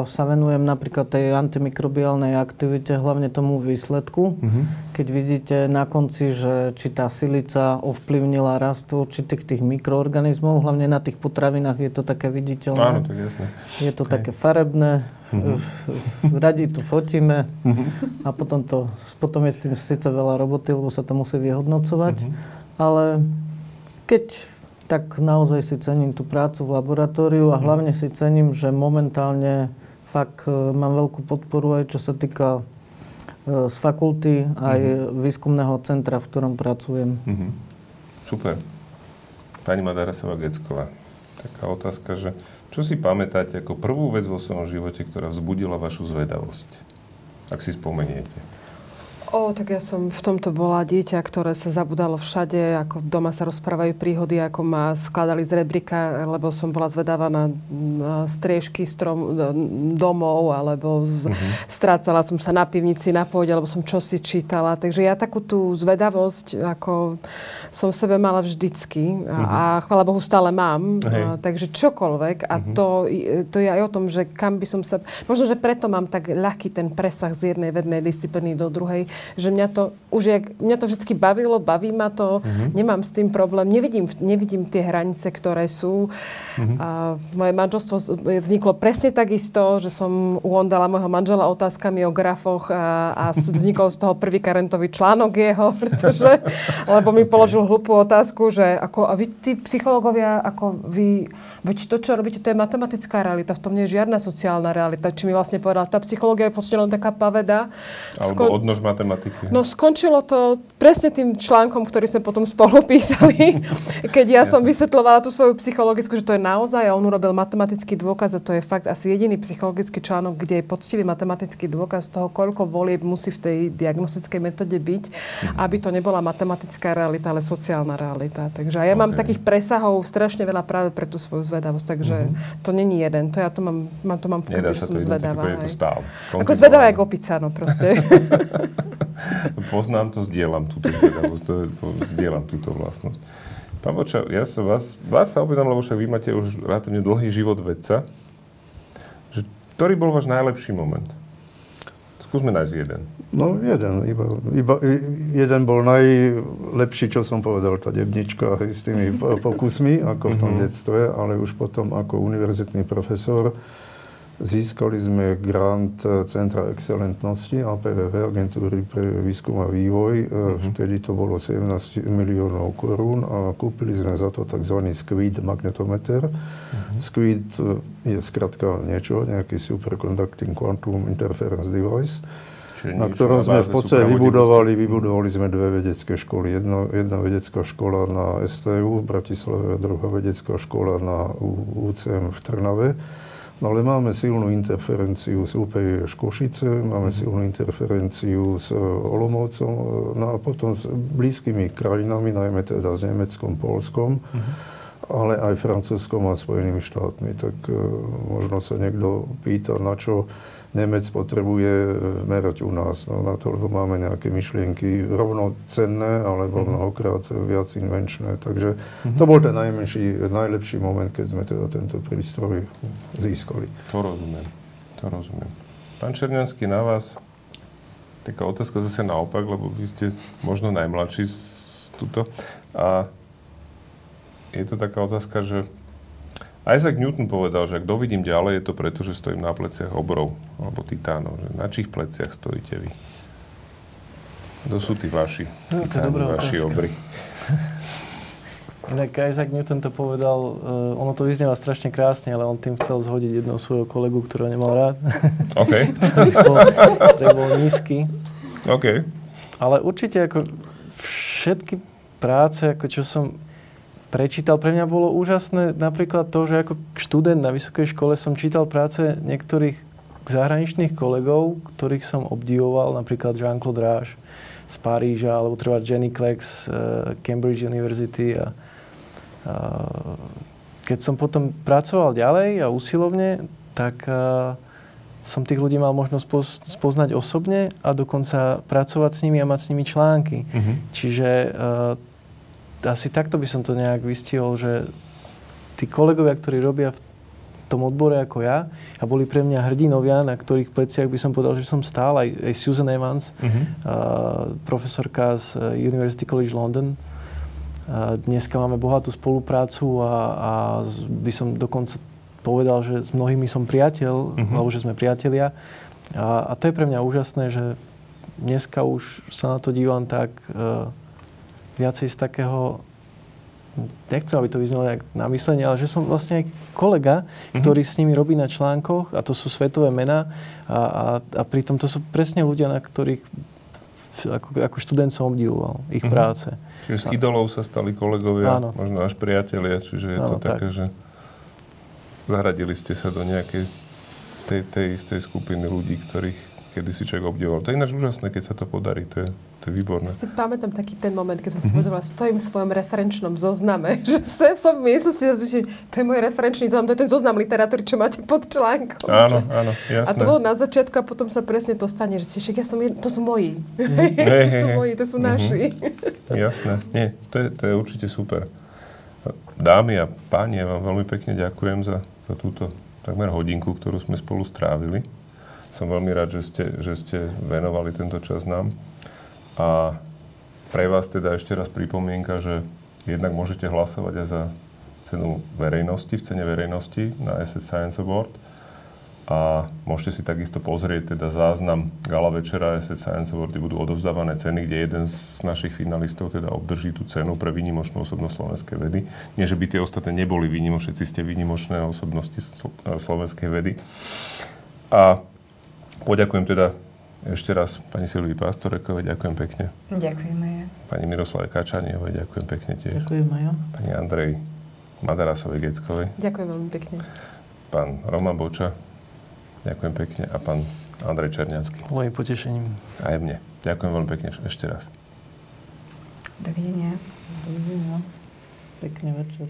[0.04, 4.42] sa venujem napríklad tej antimikrobiálnej aktivite, hlavne tomu výsledku.
[4.42, 4.62] Mhm.
[4.92, 10.98] Keď vidíte na konci, že či tá silica ovplyvnila rast určitých tých mikroorganizmov, hlavne na
[10.98, 12.82] tých potravinách je to také viditeľné.
[12.82, 13.46] Áno, tak jasné.
[13.80, 14.12] Je to Hej.
[14.12, 15.54] také farebné, Mhm.
[16.36, 17.84] radi to fotíme Mhm.
[18.26, 22.18] a potom, to, potom je s tým síce veľa roboty, lebo sa to musí vyhodnocovať,
[22.20, 22.32] Mhm.
[22.76, 23.22] ale
[24.04, 24.26] keď
[24.90, 29.70] tak naozaj si cením tú prácu v laboratóriu a hlavne si cením, že momentálne
[30.10, 32.66] fakt e, mám veľkú podporu aj čo sa týka
[33.46, 37.22] e, z fakulty aj výskumného centra, v ktorom pracujem.
[37.22, 37.48] Mhm.
[38.26, 38.58] Super.
[39.62, 40.90] Pani Madarasová Gecková,
[41.38, 42.34] taká otázka, že
[42.74, 46.66] čo si pamätáte ako prvú vec vo svojom živote, ktorá vzbudila vašu zvedavosť?
[47.54, 48.38] Ak si spomeniete.
[49.30, 53.46] O, tak ja som v tomto bola dieťa, ktoré sa zabudalo všade, ako doma sa
[53.46, 57.54] rozprávajú príhody, ako ma skladali z rebrika, lebo som bola zvedáva na,
[58.26, 59.38] striežky strom,
[59.94, 61.50] domov, alebo z, uh-huh.
[61.70, 64.74] strácala som sa na pivnici, na pôde, alebo som čosi čítala.
[64.74, 67.22] Takže ja takú tú zvedavosť, ako
[67.70, 69.46] som v sebe mala vždycky a, uh-huh.
[69.46, 71.06] a chvála Bohu stále mám.
[71.06, 72.50] A, takže čokoľvek.
[72.50, 72.74] A uh-huh.
[72.74, 73.06] to,
[73.54, 75.06] to je aj o tom, že kam by som sa...
[75.30, 79.06] Možno, že preto mám tak ľahký ten presah z jednej vednej disciplíny do druhej,
[79.38, 82.74] že mňa to už je, mňa to vždy bavilo, baví ma to, uh-huh.
[82.74, 86.10] nemám s tým problém, nevidím, nevidím tie hranice, ktoré sú.
[86.10, 86.76] Uh-huh.
[86.82, 86.88] A
[87.38, 87.96] moje manželstvo
[88.26, 94.02] vzniklo presne takisto, že som uondala môjho manžela otázkami o grafoch a, a vznikol z
[94.02, 96.42] toho prvý karentový článok jeho, pretože,
[96.90, 101.30] lebo mi položil hlupú otázku, že ako, a vy tí psychológovia, ako vy,
[101.62, 105.14] veď to, čo robíte, to je matematická realita, v tom nie je žiadna sociálna realita.
[105.14, 107.70] Či mi vlastne povedal, tá psychológia je v len taká paveda.
[108.18, 108.50] Alebo Skon...
[108.58, 109.50] odnož matematiky matematiky.
[109.50, 113.60] No skončilo to presne tým článkom, ktorý sme potom spolu písali,
[114.14, 117.98] keď ja som vysvetľovala tú svoju psychologickú, že to je naozaj a on urobil matematický
[117.98, 122.30] dôkaz a to je fakt asi jediný psychologický článok, kde je poctivý matematický dôkaz toho,
[122.30, 125.58] koľko volieb musí v tej diagnostickej metóde byť, mm-hmm.
[125.58, 128.52] aby to nebola matematická realita, ale sociálna realita.
[128.54, 129.00] Takže ja okay.
[129.00, 132.64] mám takých presahov strašne veľa práve pre tú svoju zvedavosť, takže mm-hmm.
[132.64, 133.32] to není jeden.
[133.34, 135.56] To ja to mám, mám to mám v krvi, že som zvedavá.
[135.56, 136.02] Je to stále.
[136.36, 137.96] Ako zvedavá ako opica, no proste.
[139.74, 141.54] Poznám to, zdieľam túto zvedavosť, to,
[142.16, 143.20] zdieľam túto vlastnosť.
[143.80, 147.32] Pán Boča, ja sa vás, vás sa opýtam, lebo však vy máte už relatívne dlhý
[147.32, 148.04] život vedca.
[149.32, 149.48] Že,
[149.80, 151.08] ktorý bol váš najlepší moment?
[152.20, 153.02] Skúsme nájsť jeden.
[153.34, 154.76] No jeden, iba, iba,
[155.34, 160.62] jeden bol najlepší, čo som povedal, tá debnička s tými pokusmi, ako v tom mm-hmm.
[160.62, 163.58] detstve, ale už potom ako univerzitný profesor
[164.40, 170.16] Získali sme grant eh, Centra excelentnosti APVV, Agentúry pre výskum a vývoj.
[170.32, 170.72] Uh-huh.
[170.72, 171.68] Vtedy to bolo 17
[172.08, 174.80] miliónov korún a kúpili sme za to tzv.
[174.96, 176.32] SQUID magnetometer.
[176.32, 177.00] Uh-huh.
[177.04, 182.24] SQUID eh, je skratka niečo, nejaký Superconducting Quantum Interference Device.
[182.88, 186.56] Na ktorom sme v podstate vybudovali, vybudovali sme dve vedecké školy.
[186.56, 191.28] Jedno, jedna vedecká škola na STU v Bratislave a druhá vedecká škola na
[191.92, 192.88] UCM v Trnave.
[193.60, 199.84] No ale máme silnú interferenciu z UPJ Košice, máme silnú interferenciu s e, Olomovcom, e,
[200.16, 204.79] no a potom s blízkymi krajinami, najmä teda s Nemeckom, Polskom, uh-huh.
[205.08, 207.32] Ale aj Francúzskom a Spojenými štátmi.
[207.40, 207.78] Tak uh,
[208.28, 210.28] možno sa niekto pýta, na čo
[210.70, 211.94] Nemec potrebuje e,
[212.30, 213.10] merať u nás.
[213.10, 216.70] No, na to, lebo máme nejaké myšlienky rovnocenné, alebo mm-hmm.
[216.70, 218.38] mnohokrát viac invenčné.
[218.38, 219.18] Takže mm-hmm.
[219.18, 222.70] to bol ten najmenší, najlepší moment, keď sme teda tento prístroj
[223.18, 223.66] získali.
[223.90, 224.46] To rozumiem.
[225.02, 225.50] To rozumiem.
[225.98, 227.18] Pán Černianský, na vás
[228.22, 230.14] taká otázka zase naopak, lebo vy ste
[230.46, 231.40] možno najmladší z
[231.98, 232.30] tuto.
[232.78, 233.10] A
[234.54, 235.70] je to taká otázka, že
[236.70, 240.38] Isaac Newton povedal, že ak dovidím ďalej, je to preto, že stojím na pleciach obrov
[240.62, 241.42] alebo titánov.
[241.42, 242.90] Že na čích pleciach stojíte vy?
[244.70, 245.48] Kto sú tí vaši?
[245.72, 246.70] No, dobrá vaši otázka.
[246.70, 246.90] obry.
[248.90, 253.06] Inak Isaac Newton to povedal, uh, ono to vyznieva strašne krásne, ale on tým chcel
[253.06, 254.96] zhodiť jedného svojho kolegu, ktorého nemal rád.
[255.64, 255.94] OK.
[255.94, 256.56] ktorý, bol,
[257.18, 257.98] ktorý bol nízky.
[258.66, 259.06] OK.
[259.62, 260.50] Ale určite ako
[261.40, 261.78] všetky
[262.18, 263.38] práce, ako čo som
[264.10, 264.58] prečítal.
[264.58, 269.18] Pre mňa bolo úžasné napríklad to, že ako študent na vysokej škole som čítal práce
[269.22, 269.78] niektorých
[270.30, 274.08] zahraničných kolegov, ktorých som obdivoval, napríklad Jean-Claude Ráš
[274.70, 276.76] z Paríža, alebo treba Jenny Clegg z uh,
[277.26, 278.38] Cambridge University.
[278.38, 278.54] A,
[279.50, 279.54] a
[280.86, 284.54] keď som potom pracoval ďalej a usilovne, tak uh,
[285.26, 286.30] som tých ľudí mal možnosť
[286.78, 290.46] spoznať osobne a dokonca pracovať s nimi a mať s nimi články.
[290.46, 290.76] Mm-hmm.
[290.94, 292.09] Čiže uh,
[292.84, 294.88] asi takto by som to nejak vystihol, že
[295.76, 297.00] tí kolegovia, ktorí robia v
[297.70, 298.66] tom odbore ako ja
[298.98, 302.34] a boli pre mňa hrdinovia, na ktorých pleciach by som povedal, že som stál, aj,
[302.50, 303.48] aj Susan Evans, uh-huh.
[303.48, 303.64] uh,
[304.66, 306.98] profesorka z University College London.
[307.86, 310.52] Uh, dneska máme bohatú spoluprácu a, a
[311.08, 312.02] by som dokonca
[312.42, 314.56] povedal, že s mnohými som priateľ, uh-huh.
[314.58, 315.54] alebo že sme priatelia.
[316.18, 317.78] A, a to je pre mňa úžasné, že
[318.42, 320.90] dneska už sa na to dívam tak uh,
[321.80, 322.84] viacej z takého
[324.12, 327.64] nechcem, aby to vyznalo nejak na myslenie, ale že som vlastne aj kolega, mm-hmm.
[327.64, 330.28] ktorý s nimi robí na článkoch a to sú svetové mená
[330.68, 333.24] a, a, a pritom to sú presne ľudia, na ktorých
[334.20, 336.12] ako, ako študent som obdivoval ich mm-hmm.
[336.12, 336.52] práce.
[336.92, 338.76] Čiže s idolov sa stali kolegovia, áno.
[338.76, 340.76] možno až priatelia, čiže je áno, to také, tak.
[340.76, 340.86] že
[342.30, 343.66] Zaradili ste sa do nejakej
[344.46, 346.38] tej, tej istej skupiny ľudí, ktorých
[346.78, 347.66] kedy si človek obdivoval.
[347.66, 349.10] To je ináč úžasné, keď sa to podarí.
[349.18, 349.30] To je,
[349.60, 350.08] to je výborné.
[350.08, 351.84] Si pamätám taký ten moment, keď som si mm-hmm.
[351.84, 356.20] povedala, stojím v svojom referenčnom zozname, že sem som v miestnosti, že to je môj
[356.24, 359.12] referenčný zoznam, to je ten zoznam literatúry, čo máte pod článkom.
[359.12, 360.08] Áno, áno, jasné.
[360.08, 362.66] A to bolo na začiatku a potom sa presne to stane, že si však ja
[362.66, 363.60] som, to sú moji.
[363.76, 364.16] Mm.
[364.48, 365.36] to sú moji, to sú mm-hmm.
[365.36, 365.62] naši.
[366.32, 366.74] jasné.
[366.96, 368.48] Nie, to je, to je určite super.
[369.60, 372.72] Dámy a páni, ja vám veľmi pekne ďakujem za, za túto
[373.04, 375.04] takmer hodinku, ktorú sme spolu strávili.
[375.76, 378.72] Som veľmi rád, že ste, že ste venovali tento čas nám.
[379.60, 380.00] A
[380.72, 382.64] pre vás teda ešte raz pripomienka, že
[383.04, 384.42] jednak môžete hlasovať aj za
[385.12, 388.32] cenu verejnosti, v cene verejnosti na SS Science Award.
[389.30, 394.40] A môžete si takisto pozrieť teda záznam Gala večera SS Science Award, kde budú odovzdávané
[394.42, 399.00] ceny, kde jeden z našich finalistov teda obdrží tú cenu pre výnimočnú osobnosť slovenskej vedy.
[399.38, 402.42] Nie, že by tie ostatné neboli výnimočné, všetci ste výnimočné osobnosti
[402.82, 403.78] slovenskej vedy.
[404.90, 405.22] A
[406.06, 406.72] Poďakujem teda
[407.28, 409.66] ešte raz pani Silvii Pastorekovej, ďakujem pekne.
[409.92, 410.66] Ďakujeme ja.
[410.88, 413.04] Pani Miroslave Kačaniovej, ďakujem pekne tiež.
[413.04, 413.52] Ďakujem ja.
[413.76, 414.32] Pani Andrej
[415.04, 416.08] Madarasovej Geckovej.
[416.16, 416.98] Ďakujem veľmi pekne.
[417.70, 418.72] Pán Roman Boča,
[419.68, 420.24] ďakujem pekne.
[420.32, 420.64] A pán
[421.04, 421.88] Andrej Černiacký.
[421.92, 422.66] Mojím potešením.
[423.04, 423.40] Aj mne.
[423.64, 424.88] Ďakujem veľmi pekne ešte raz.
[426.40, 426.96] Dovidenia.
[427.44, 428.00] Dovidenia.
[428.80, 429.48] Pekný večer.